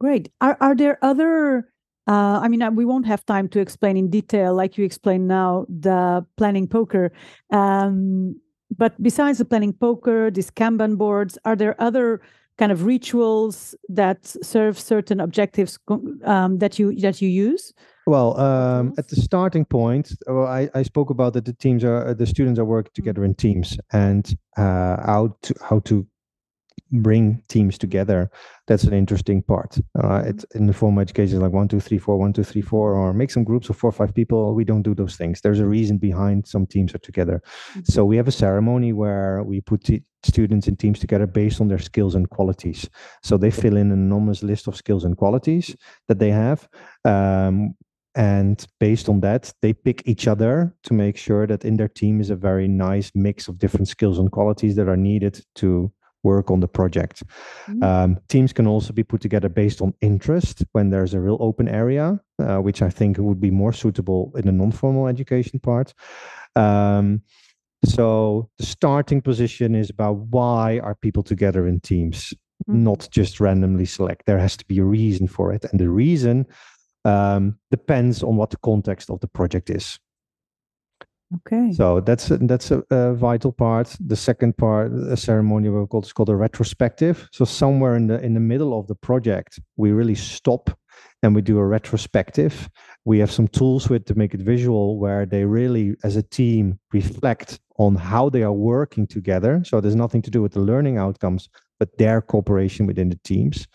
[0.00, 0.32] Great.
[0.40, 1.71] Are are there other
[2.08, 5.28] uh, I mean, uh, we won't have time to explain in detail, like you explained
[5.28, 7.12] now, the planning poker.
[7.52, 8.40] Um,
[8.76, 12.20] but besides the planning poker, these Kanban boards, are there other
[12.58, 15.78] kind of rituals that serve certain objectives
[16.24, 17.72] um, that you that you use?
[18.06, 22.26] Well, um, at the starting point, I, I spoke about that the teams are the
[22.26, 23.12] students are working Mm-hmm.
[23.12, 26.06] together in teams and uh, how to how to
[26.92, 28.30] bring teams together.
[28.66, 29.78] That's an interesting part.
[30.02, 32.94] Uh, it, in the formal education, like one, two, three, four, one, two, three, four,
[32.94, 34.54] or make some groups of four or five people.
[34.54, 35.40] We don't do those things.
[35.40, 37.42] There's a reason behind some teams are together.
[37.84, 41.68] So we have a ceremony where we put t- students in teams together based on
[41.68, 42.88] their skills and qualities.
[43.22, 45.74] So they fill in an anonymous list of skills and qualities
[46.08, 46.68] that they have.
[47.04, 47.74] Um,
[48.14, 52.20] and based on that, they pick each other to make sure that in their team
[52.20, 55.90] is a very nice mix of different skills and qualities that are needed to
[56.22, 57.22] work on the project.
[57.68, 57.82] Mm.
[57.82, 61.68] Um, teams can also be put together based on interest when there's a real open
[61.68, 65.94] area, uh, which I think would be more suitable in the non-formal education part.
[66.56, 67.22] Um,
[67.84, 72.32] so the starting position is about why are people together in teams,
[72.68, 72.74] Mhm.
[72.74, 74.26] not just randomly select.
[74.26, 76.46] There has to be a reason for it, and the reason
[77.04, 79.98] um, depends on what the context of the project is.
[81.36, 81.72] Okay.
[81.72, 83.96] So that's a, that's a, a vital part.
[84.00, 87.28] The second part, a ceremony we called is called a retrospective.
[87.32, 90.70] So somewhere in the in the middle of the project, we really stop
[91.22, 92.68] and we do a retrospective.
[93.04, 96.78] We have some tools with to make it visual, where they really, as a team,
[96.92, 99.62] reflect on how they are working together.
[99.64, 103.66] So there's nothing to do with the learning outcomes, but their cooperation within the teams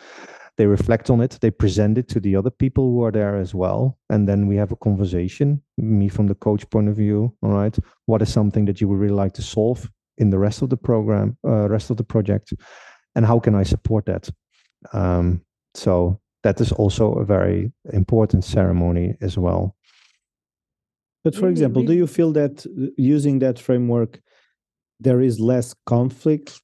[0.58, 3.54] they reflect on it they present it to the other people who are there as
[3.54, 7.52] well and then we have a conversation me from the coach point of view all
[7.52, 7.78] right?
[8.06, 10.78] What is something that you would really like to solve in the rest of the
[10.78, 12.54] program uh, rest of the project
[13.16, 14.30] and how can i support that?
[14.94, 15.42] Um,
[15.74, 19.76] so that is also a very important ceremony as well.
[21.24, 24.22] But for example, do you feel that uh, using that framework,
[25.00, 26.62] there is less conflict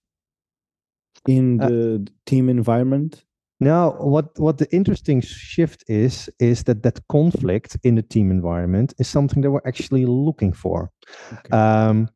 [1.28, 3.26] in Uh, the team environment?
[3.60, 8.94] Now, what what the interesting shift is is that that conflict in the team environment
[9.00, 10.92] is something that we're actually looking for.
[11.32, 11.58] Okay.
[11.58, 12.10] Um,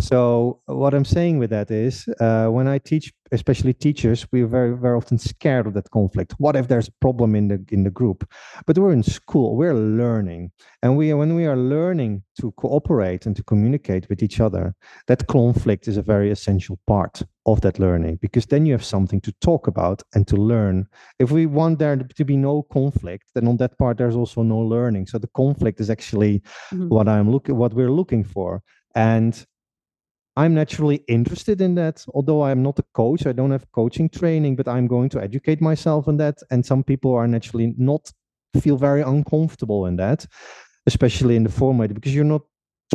[0.00, 4.76] so what I'm saying with that is, uh, when I teach, especially teachers, we're very
[4.76, 6.34] very often scared of that conflict.
[6.38, 8.28] What if there's a problem in the in the group?
[8.66, 10.50] But we're in school, we're learning,
[10.82, 14.74] and we when we are learning to cooperate and to communicate with each other,
[15.06, 19.20] that conflict is a very essential part of that learning because then you have something
[19.20, 20.86] to talk about and to learn.
[21.18, 24.58] If we want there to be no conflict, then on that part there's also no
[24.58, 25.06] learning.
[25.06, 26.88] So the conflict is actually Mhm.
[26.88, 28.62] what I'm looking what we're looking for.
[28.96, 29.44] And
[30.36, 32.04] I'm naturally interested in that.
[32.12, 35.60] Although I'm not a coach, I don't have coaching training, but I'm going to educate
[35.60, 36.38] myself on that.
[36.50, 38.12] And some people are naturally not
[38.60, 40.26] feel very uncomfortable in that,
[40.86, 42.42] especially in the format because you're not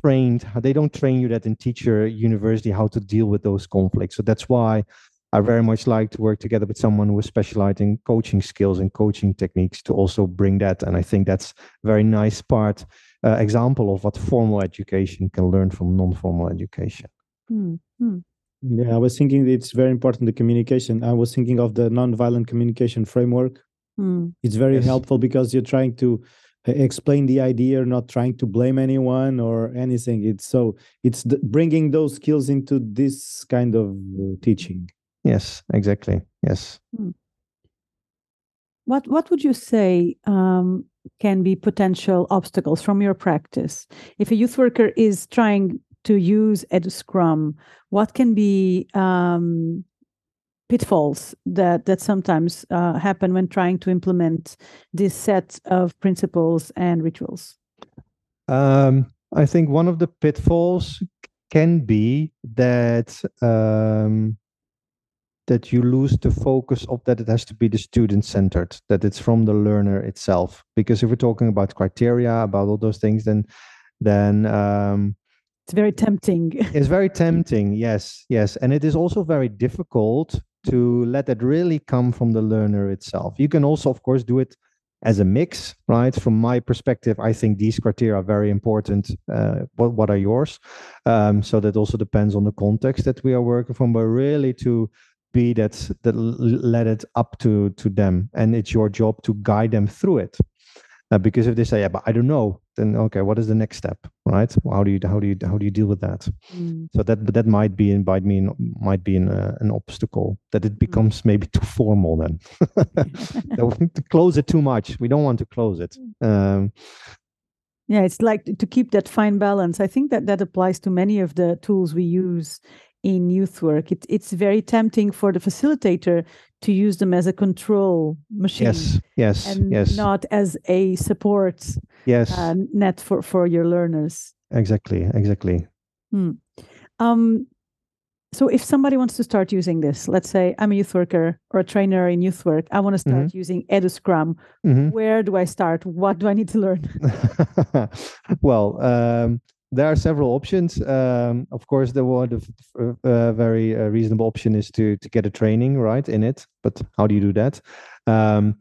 [0.01, 0.45] trained.
[0.55, 4.15] They don't train you that in teacher university how to deal with those conflicts.
[4.15, 4.83] So that's why
[5.31, 8.79] I very much like to work together with someone who is specialized in coaching skills
[8.79, 10.83] and coaching techniques to also bring that.
[10.83, 12.85] And I think that's a very nice part
[13.23, 17.09] uh, example of what formal education can learn from non-formal education.
[17.51, 18.23] Mm, mm.
[18.61, 21.03] Yeah, I was thinking it's very important the communication.
[21.03, 23.63] I was thinking of the nonviolent communication framework.
[23.99, 24.33] Mm.
[24.43, 24.85] It's very Yes.
[24.85, 26.21] helpful because you're trying to
[26.67, 30.25] uh, explain the idea, not trying to blame anyone or anything.
[30.25, 34.89] It's so it's the, bringing those skills into this kind of uh, teaching.
[35.23, 36.21] Yes, exactly.
[36.43, 36.79] Yes.
[38.85, 40.85] What What would you say um,
[41.19, 46.65] can be potential obstacles from your practice if a youth worker is trying to use
[46.71, 47.55] EduScrum?
[47.89, 49.83] What can be um,
[50.69, 54.55] pitfalls that that sometimes uh, happen when trying to implement
[54.93, 57.57] this set of principles and rituals?
[58.47, 61.03] Um, I think one of the pitfalls
[61.51, 64.37] can be that um,
[65.47, 69.03] that you lose the focus of that it has to be the student centered, that
[69.03, 70.63] it's from the learner itself.
[70.75, 73.45] Because if we're talking about criteria, about all those things, then
[73.99, 75.15] then um,
[75.69, 76.53] It's very tempting.
[76.73, 77.73] it's very tempting.
[77.73, 82.41] Yes, yes, and it is also very difficult to let that really come from the
[82.41, 83.35] learner itself.
[83.37, 84.57] You can also, of course, do it
[85.03, 86.15] as a mix, right?
[86.19, 89.11] From my perspective, I think these criteria are very important.
[89.31, 90.59] Uh, what what are yours?
[91.05, 94.55] Um, so that also depends on the context that we are working from, but really
[94.65, 94.89] to
[95.33, 99.69] be that that let it up to to them, and it's your job to guide
[99.69, 100.35] them through it.
[101.11, 103.55] Uh, because if they say, "Yeah, but I don't know," then okay, what is the
[103.55, 104.53] next step, right?
[104.71, 106.27] How do you how do you how do you deal with that?
[106.55, 106.87] Mm.
[106.95, 108.49] So that but that might be in might mean
[108.79, 112.39] might be an, uh, an obstacle that it becomes maybe too formal then.
[112.75, 114.99] that we need to close it too much.
[114.99, 115.97] We don't want to close it.
[116.21, 116.71] Um,
[117.89, 119.79] Yeah, it's like to keep that fine balance.
[119.79, 122.61] I think that that applies to many of the tools we use
[123.03, 123.91] in youth work.
[123.91, 126.25] It, it's very tempting for the facilitator
[126.61, 128.67] to use them as a control machine.
[128.67, 129.95] Yes, yes, and yes.
[129.95, 131.65] not as a support
[132.05, 132.37] yes.
[132.37, 134.33] uh, net for, for your learners.
[134.51, 135.67] Exactly, exactly.
[136.11, 136.31] Hmm.
[136.99, 137.47] Um,
[138.31, 141.61] so if somebody wants to start using this, let's say I'm a youth worker or
[141.61, 143.37] a trainer in youth work, I want to start mm-hmm.
[143.37, 144.35] using EduScrum.
[144.65, 144.89] Mm-hmm.
[144.89, 145.85] Where do I start?
[145.85, 146.87] What do I need to learn?
[148.41, 149.41] well, um,
[149.71, 150.81] there are several options.
[150.81, 155.25] Um, of course, the one the uh, very uh, reasonable option is to to get
[155.25, 156.45] a training right in it.
[156.63, 157.61] But how do you do that?
[158.07, 158.55] Um,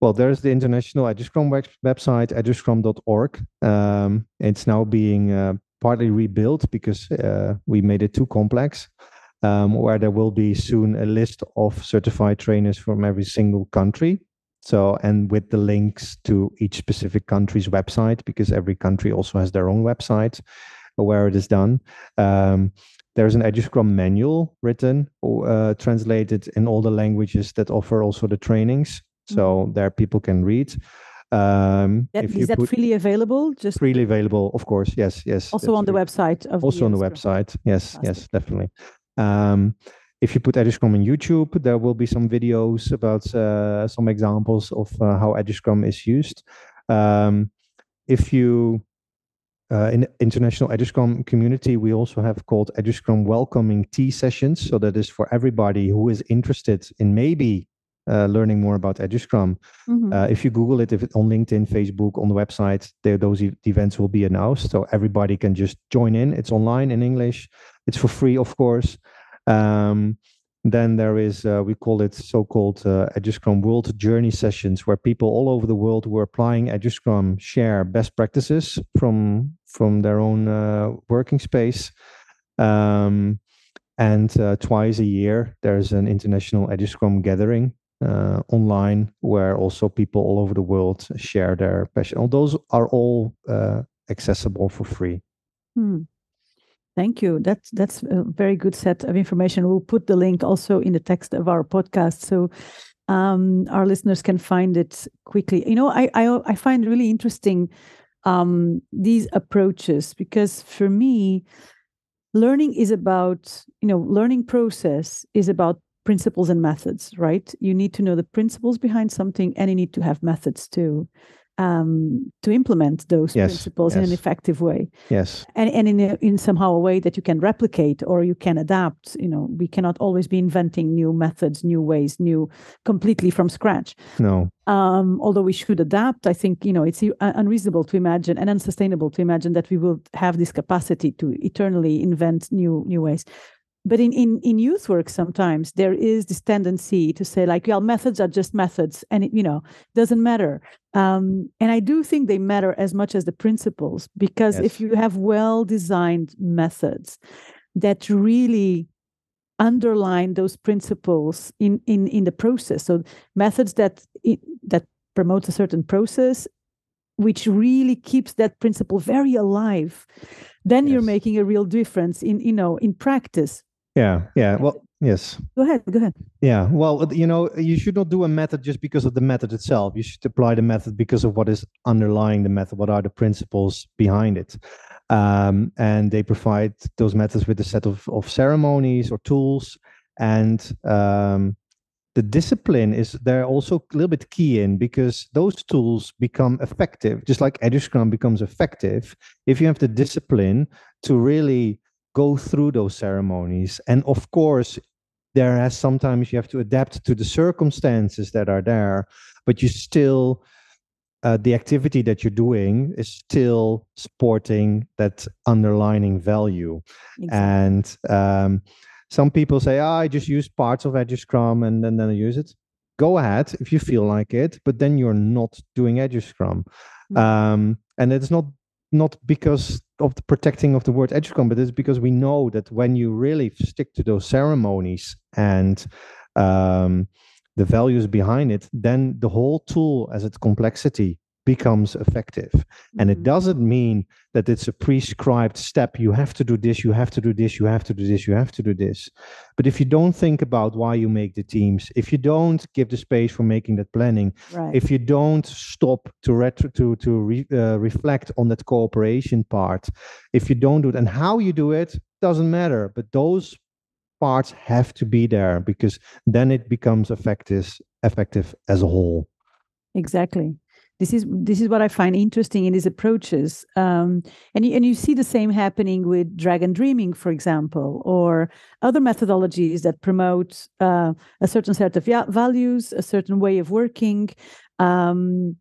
[0.00, 3.46] well, there's the international EduScrum web- website, eduscrum.org.
[3.62, 8.88] Um, it's now being uh, partly rebuilt because uh, we made it too complex.
[9.42, 14.18] Um, where there will be soon a list of certified trainers from every single country.
[14.64, 19.52] So, and with the links to each specific country's website, because every country also has
[19.52, 20.40] their own website
[20.96, 21.80] where it is done.
[22.18, 22.72] Um,
[23.14, 28.36] there's an EduScrum manual written, uh, translated in all the languages that offer also the
[28.36, 29.02] trainings.
[29.26, 29.72] So mm-hmm.
[29.72, 30.74] there people can read.
[31.30, 33.52] Um, that, is that freely available?
[33.54, 34.92] Just freely available, of course.
[34.96, 35.52] Yes, yes.
[35.52, 37.56] Also on the website of also the on the website.
[37.64, 38.02] Yes, Fantastic.
[38.04, 38.70] yes, definitely.
[39.16, 39.74] Um,
[40.24, 44.72] if you put EduScrum on YouTube, there will be some videos about uh, some examples
[44.72, 46.42] of uh, how EduScrum is used.
[46.88, 47.50] Um,
[48.08, 48.82] if you
[49.70, 54.66] uh, in international EduScrum community, we also have called EduScrum welcoming tea sessions.
[54.68, 57.68] So that is for everybody who is interested in maybe
[58.10, 59.58] uh, learning more about EduScrum.
[59.88, 60.12] Mm-hmm.
[60.12, 63.42] Uh, if you Google it, if it's on LinkedIn, Facebook, on the website, there, those
[63.42, 64.70] e- events will be announced.
[64.70, 66.32] So everybody can just join in.
[66.32, 67.48] It's online in English.
[67.86, 68.96] It's for free, of course.
[69.46, 70.18] Um,
[70.64, 75.28] then there is, uh, we call it so-called uh, EduScrum World Journey Sessions, where people
[75.28, 80.48] all over the world who are applying EduScrum share best practices from from their own
[80.48, 81.92] uh, working space.
[82.56, 83.40] Um,
[83.98, 87.74] and uh, twice a year, there's an international EduScrum gathering
[88.04, 92.18] uh, online where also people all over the world share their passion.
[92.18, 95.20] All those are all uh, accessible for free.
[95.74, 96.02] Hmm.
[96.96, 97.40] Thank you.
[97.40, 99.66] That's that's a very good set of information.
[99.68, 102.50] We'll put the link also in the text of our podcast so
[103.08, 105.68] um, our listeners can find it quickly.
[105.68, 107.70] You know, I I, I find really interesting
[108.24, 111.44] um, these approaches because for me,
[112.34, 117.54] learning is about you know learning process is about principles and methods, right?
[117.60, 121.08] You need to know the principles behind something, and you need to have methods too
[121.58, 123.98] um, to implement those yes, principles yes.
[123.98, 124.88] in an effective way.
[125.08, 128.34] Yes, and and in a, in somehow a way that you can replicate or you
[128.34, 129.16] can adapt.
[129.18, 132.48] You know, we cannot always be inventing new methods, new ways, new
[132.84, 133.94] completely from scratch.
[134.18, 134.50] No.
[134.66, 139.10] Um, although we should adapt, I think you know it's unreasonable to imagine and unsustainable
[139.10, 143.24] to imagine that we will have this capacity to eternally invent new new ways
[143.84, 147.80] but in, in in youth work sometimes there is this tendency to say like well
[147.80, 149.62] methods are just methods and it you know
[149.94, 150.60] doesn't matter
[150.94, 154.64] um, and i do think they matter as much as the principles because yes.
[154.64, 157.18] if you have well designed methods
[157.74, 158.86] that really
[159.58, 163.02] underline those principles in in in the process so
[163.36, 164.04] methods that
[164.66, 166.48] that promote a certain process
[167.16, 170.06] which really keeps that principle very alive
[170.64, 170.92] then yes.
[170.92, 173.62] you're making a real difference in you know in practice
[173.94, 174.56] yeah, yeah.
[174.56, 175.38] Well, yes.
[175.56, 175.82] Go ahead.
[175.90, 176.14] Go ahead.
[176.40, 176.68] Yeah.
[176.70, 179.94] Well, you know, you should not do a method just because of the method itself.
[179.96, 182.78] You should apply the method because of what is underlying the method.
[182.78, 184.56] What are the principles behind it?
[185.10, 189.78] Um, and they provide those methods with a set of, of ceremonies or tools.
[190.18, 191.56] And um,
[192.14, 197.24] the discipline is they're also a little bit key in because those tools become effective,
[197.26, 199.16] just like EduScrum becomes effective
[199.46, 200.66] if you have the discipline
[201.02, 201.80] to really
[202.14, 203.80] go through those ceremonies.
[203.86, 204.78] And of course,
[205.34, 209.06] there has sometimes you have to adapt to the circumstances that are there,
[209.46, 210.42] but you still
[211.24, 216.82] uh, the activity that you're doing is still supporting that underlining value.
[217.18, 217.38] Exactly.
[217.38, 218.62] And um,
[219.10, 222.36] some people say, oh, I just use parts of EduScrum and then, then I use
[222.36, 222.54] it.
[222.98, 226.64] Go ahead if you feel like it, but then you're not doing EduScrum.
[227.10, 227.16] Mm-hmm.
[227.16, 228.44] Um, and it's not
[228.94, 232.70] not because of the protecting of the word EduScrum, but it's because we know that
[232.70, 235.86] when you really stick to those ceremonies and
[236.36, 237.08] um,
[237.56, 242.64] the values behind it, then the whole tool as its complexity becomes effective.
[242.98, 243.24] And it Mhm.
[243.24, 245.98] doesn't mean that it's a prescribed step.
[245.98, 248.26] You have to do this, you have to do this, you have to do this,
[248.26, 249.08] you have to do this.
[249.56, 252.88] But if you don't think about why you make the teams, if you don't give
[252.88, 254.74] the space for making that planning, Right.
[254.74, 259.88] if you don't stop to retro, to to re, uh, reflect on that cooperation part,
[260.32, 262.90] if you don't do it, and how you do it doesn't matter.
[262.94, 263.54] But those
[264.20, 267.66] parts have to be there because then it becomes effective
[268.02, 269.26] effective as a whole.
[269.94, 270.56] Exactly.
[271.00, 274.22] This is this is what I find interesting in these approaches, um,
[274.54, 278.48] and you, and you see the same happening with dragon dreaming, for example, or
[278.80, 284.30] other methodologies that promote uh, a certain set of values, a certain way of working,
[284.78, 285.56] um,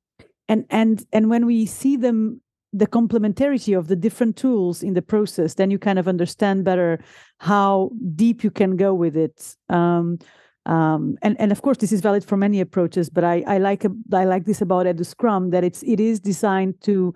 [0.48, 2.40] and and and when we see them,
[2.72, 7.00] the complementarity of the different tools in the process, then you kind of understand better
[7.40, 9.56] how deep you can go with it.
[9.70, 10.20] Um,
[10.66, 13.84] um, and and of course this is valid for many approaches but i i like
[13.86, 17.14] a- i like this about EduScrum that it's it is designed to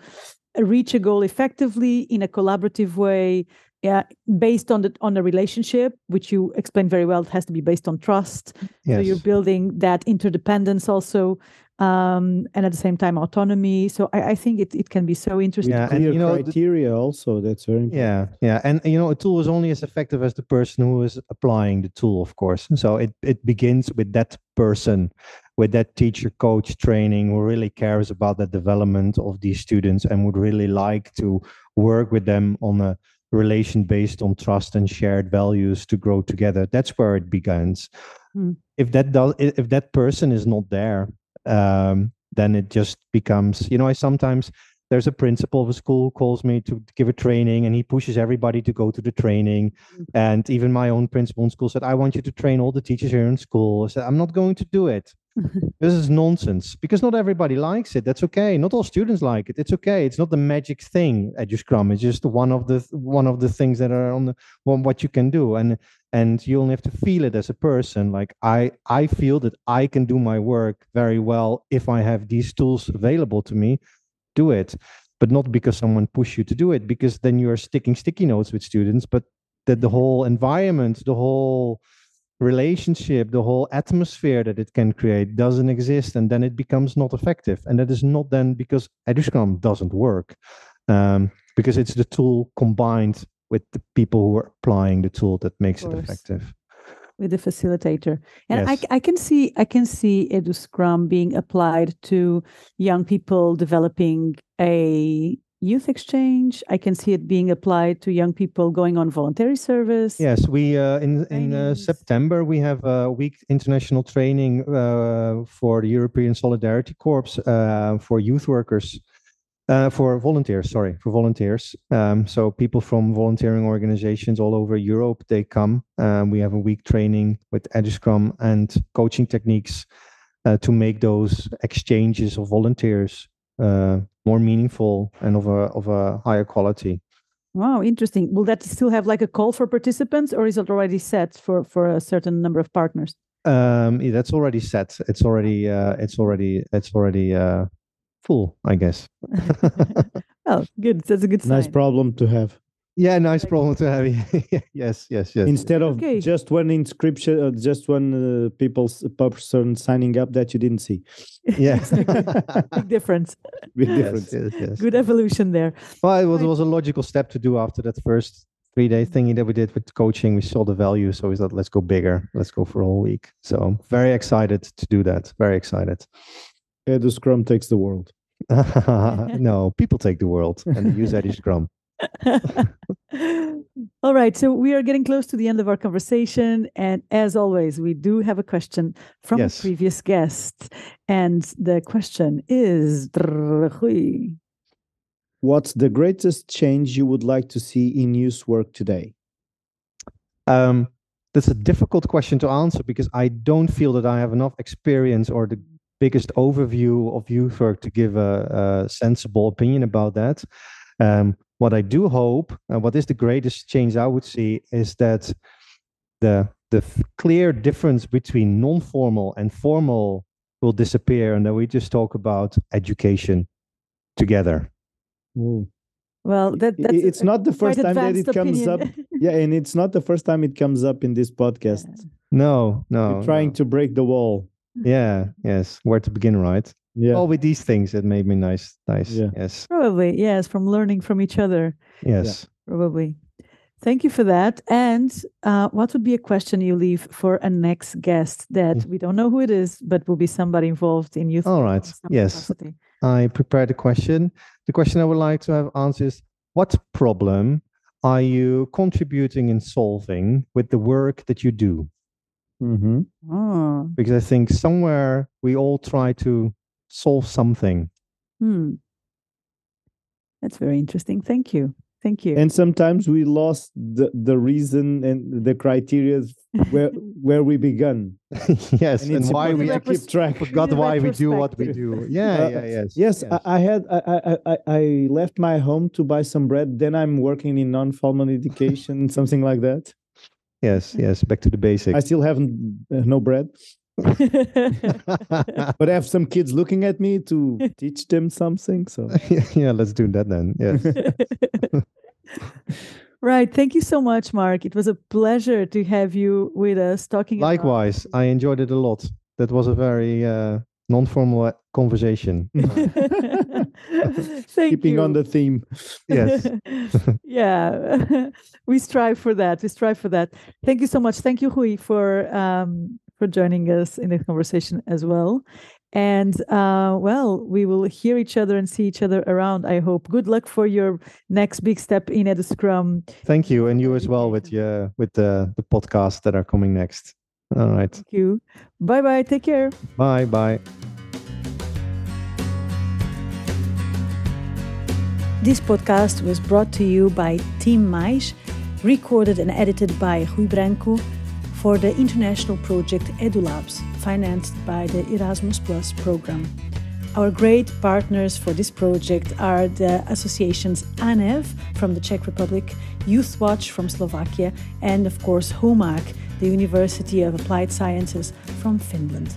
[0.58, 3.46] reach a goal effectively in a collaborative way
[3.84, 4.04] yeah
[4.40, 7.62] based on the on a relationship which you explained very well it has to be
[7.62, 8.54] based on trust
[8.86, 8.98] Yes.
[8.98, 11.38] so you're building that interdependence also
[11.80, 15.14] um, and at the same time autonomy so i, I think it, it can be
[15.14, 17.42] so interesting Yeah, and Clear you know, the- criteria also.
[17.42, 18.32] That's very important.
[18.42, 21.04] Yeah, yeah, and you know, a tool is only as effective as the person who
[21.04, 22.68] is applying the tool, of course.
[22.76, 25.12] So it it begins with that person,
[25.58, 30.26] with that teacher, coach, training who really cares about the development of these students and
[30.26, 31.42] would really like to
[31.76, 32.98] work with them on a
[33.32, 36.66] relation based on trust and shared values to grow together.
[36.66, 37.90] That's where it begins.
[38.34, 38.54] Hmm.
[38.78, 41.08] If that does, if that person is not there,
[41.48, 43.70] um, then it just becomes.
[43.72, 44.52] You know, I sometimes
[44.90, 47.84] there's a principal of a school who calls me to give a training and he
[47.84, 50.06] pushes everybody to go to the training Mhm.
[50.14, 52.82] and even my own principal in school said i want you to train all the
[52.82, 55.14] teachers here in school i said i'm not going to do it
[55.80, 58.06] this is nonsense because not everybody likes it.
[58.06, 58.58] That's okay.
[58.58, 59.58] Not all students like it.
[59.58, 60.06] It's okay.
[60.06, 61.92] It's not the magic thing EduScrum.
[61.92, 64.36] It's just one of the one of the things that are on the
[64.66, 65.56] on what you can do.
[65.56, 65.78] And
[66.14, 68.12] and you only have to feel it as a person.
[68.12, 72.28] Like i i feel that i can do my work very well if i have
[72.28, 73.80] these tools available to me
[74.36, 74.76] do it.
[75.20, 78.52] But not because someone push you to do it because then you're sticking sticky notes
[78.54, 79.06] with students.
[79.06, 79.24] But
[79.68, 79.96] that the mm-hmm.
[79.96, 81.80] whole environment the whole
[82.40, 87.14] relationship the whole atmosphere that it can create doesn't exist and then it becomes not
[87.14, 87.62] effective.
[87.66, 90.36] And that is not then because EduScrum doesn't work
[90.88, 95.54] um, because it's the tool combined with the people who are applying the tool that
[95.60, 96.54] makes it effective.
[97.18, 98.20] With the facilitator.
[98.50, 98.86] And I, Yes.
[98.92, 102.44] I can see i can see EduScrum being applied to
[102.78, 108.70] young people developing a youth exchange i can see it being applied to young people
[108.70, 113.36] going on voluntary service Yes, we uh, in in uh, September we have a week
[113.50, 119.00] international training uh, for the European Solidarity Corps uh, for youth workers,
[119.70, 120.70] uh, for volunteers.
[120.70, 121.76] Sorry, for volunteers.
[121.92, 125.84] Um, so people from volunteering organizations all over Europe they come.
[125.98, 129.86] Um, we have a week training with EduScrum and coaching techniques
[130.46, 133.28] uh, to make those exchanges of volunteers
[133.60, 137.02] uh, more meaningful and of a of a higher quality.
[137.54, 141.00] wow interesting will that still have like a call for participants or is it already
[141.00, 144.90] set for for a certain number of partners Um, yeah, that's already set.
[145.08, 147.66] It's already uh, it's already it's already uh,
[148.28, 149.08] full, I guess.
[150.52, 152.60] oh good that's a good sign Nice problem to have.
[153.00, 154.08] Yeah, nice problem to have.
[154.74, 155.48] yes, yes, yes.
[155.48, 156.20] Instead of Okay.
[156.20, 158.08] just one inscription, uh, just one
[158.48, 161.04] uh, people's person signing up that you didn't see.
[161.60, 161.78] yeah.
[162.76, 163.36] big difference
[163.76, 164.34] Big difference.
[164.34, 164.80] yes, yes.
[164.82, 168.02] good evolution there Well, it was, it was a logical step to do after that
[168.04, 170.34] first three day thingy that we did with coaching.
[170.36, 172.28] We saw the value, so we thought, let's go bigger.
[172.34, 173.30] Let's go for a whole week.
[173.44, 175.32] So very excited to do that.
[175.38, 176.04] Very excited.
[176.88, 178.12] The Scrum takes the world.
[179.40, 181.68] no, people take the world and they use EduScrum.
[184.04, 186.68] All right, so we are getting close to the end of our conversation.
[186.76, 189.60] And as always, we do have a question from Yes.
[189.60, 190.74] a previous guest.
[191.08, 193.10] And the question is
[195.42, 199.14] What's the greatest change you would like to see in youth work today?
[200.48, 200.88] Um,
[201.34, 205.30] that's a difficult question to answer because I don't feel that I have enough experience
[205.30, 205.60] or the
[206.00, 210.44] biggest overview of youth work to give a, a sensible opinion about that.
[211.00, 214.96] Um, what I do hope, and what is the greatest change I would see, is
[214.96, 215.34] that
[216.22, 216.84] the the
[217.18, 220.26] clear difference between non-formal and formal
[220.62, 223.48] will disappear, and that we just talk about education
[224.18, 224.70] together.
[225.38, 225.68] Ooh.
[226.24, 228.82] well, that, that's it's a not the first time that advanced it comes up.
[229.20, 231.88] Yeah, and it's not the first time it comes up in this podcast.
[232.32, 233.54] No, no, We're trying no.
[233.56, 234.48] to break the wall.
[234.78, 234.86] Mm.
[234.86, 235.80] Yeah, yes.
[235.82, 236.72] Where to begin, right?
[236.98, 237.14] Yeah.
[237.14, 238.76] All with these things that made me nice.
[238.88, 239.12] Nice.
[239.12, 239.30] Yeah.
[239.38, 239.68] Yes.
[239.68, 241.76] Probably, yes, from learning from each other.
[242.02, 242.48] Yes.
[242.68, 243.16] Probably.
[243.82, 244.60] Thank you for that.
[244.70, 248.98] And uh, what would be a question you leave for a next guest that we
[248.98, 251.46] don't know who it is, but will be somebody involved in youth?
[251.46, 251.94] All in right.
[252.10, 252.48] Yes.
[252.48, 252.74] capacity?
[253.04, 254.32] I prepared a question.
[254.66, 256.24] The question I would like to have answered is
[256.54, 257.62] what problem
[258.04, 261.88] are you contributing in solving with the work that you do?
[262.62, 263.02] Mm-hmm.
[263.32, 266.54] Oh, Because I think somewhere we all try to
[266.88, 267.90] solve something.
[268.40, 268.76] hmm.
[270.42, 271.22] That's very interesting.
[271.22, 271.74] Thank you.
[272.04, 272.38] Thank you.
[272.38, 276.22] And sometimes we lost the, the reason and the criteria
[276.70, 278.18] where where we began.
[278.72, 280.38] yes, And and, why we to keep track.
[280.38, 282.06] forgot in why we do what we do.
[282.08, 282.98] Yeah, Uh, yeah, yes.
[282.98, 286.78] Yes, I, I had I, I I I left my home to buy some bread.
[286.78, 289.94] Then I'm working in non-formal education, something like that.
[290.62, 291.24] yes, yes.
[291.24, 291.96] Back to the basics.
[291.98, 293.48] I still haven't uh, no bread,
[295.80, 298.88] but I have some kids looking at me to teach them something.
[298.88, 299.10] So
[299.56, 300.54] yeah, let's do that then.
[300.60, 300.86] Yes.
[303.22, 303.52] right.
[303.54, 304.66] Thank you so much, Mark.
[304.66, 307.40] It was a pleasure to have you with us talking.
[307.40, 309.10] about- Likewise, I enjoyed it a lot.
[309.38, 312.50] That was a very uh, non-formal uh, conversation.
[314.50, 315.02] Thank keeping you.
[315.02, 315.64] on the theme.
[316.08, 316.48] yes.
[317.24, 318.30] yeah,
[318.66, 319.62] we strive for that.
[319.62, 320.34] We strive for that.
[320.66, 321.18] Thank you so much.
[321.20, 325.44] Thank you, Rui, for um, for joining us in this conversation as well.
[325.94, 329.66] And uh, well, we will hear each other and see each other around.
[329.66, 330.10] I hope.
[330.10, 331.00] Good luck for your
[331.30, 333.08] next big step in EduScrum.
[333.26, 336.74] Thank you, and you as well with your with the the podcasts that are coming
[336.74, 337.16] next.
[337.56, 337.92] All right.
[337.92, 338.42] Thank you.
[338.82, 339.24] Bye bye.
[339.24, 339.72] Take care.
[339.96, 340.26] Bye.
[340.26, 340.60] Bye.
[345.42, 348.34] This podcast was brought to you by Team Mais,
[348.84, 351.00] recorded and edited by Rui Branco
[351.62, 356.46] for the international project EduLabs, financed by the Erasmus Plus program.
[357.16, 361.46] Our great partners for this project are the associations ANEV
[361.76, 362.76] from the Czech Republic,
[363.08, 366.04] Youth Watch from Slovakia, and of course HUMAK,
[366.40, 369.36] the University of Applied Sciences from Finland.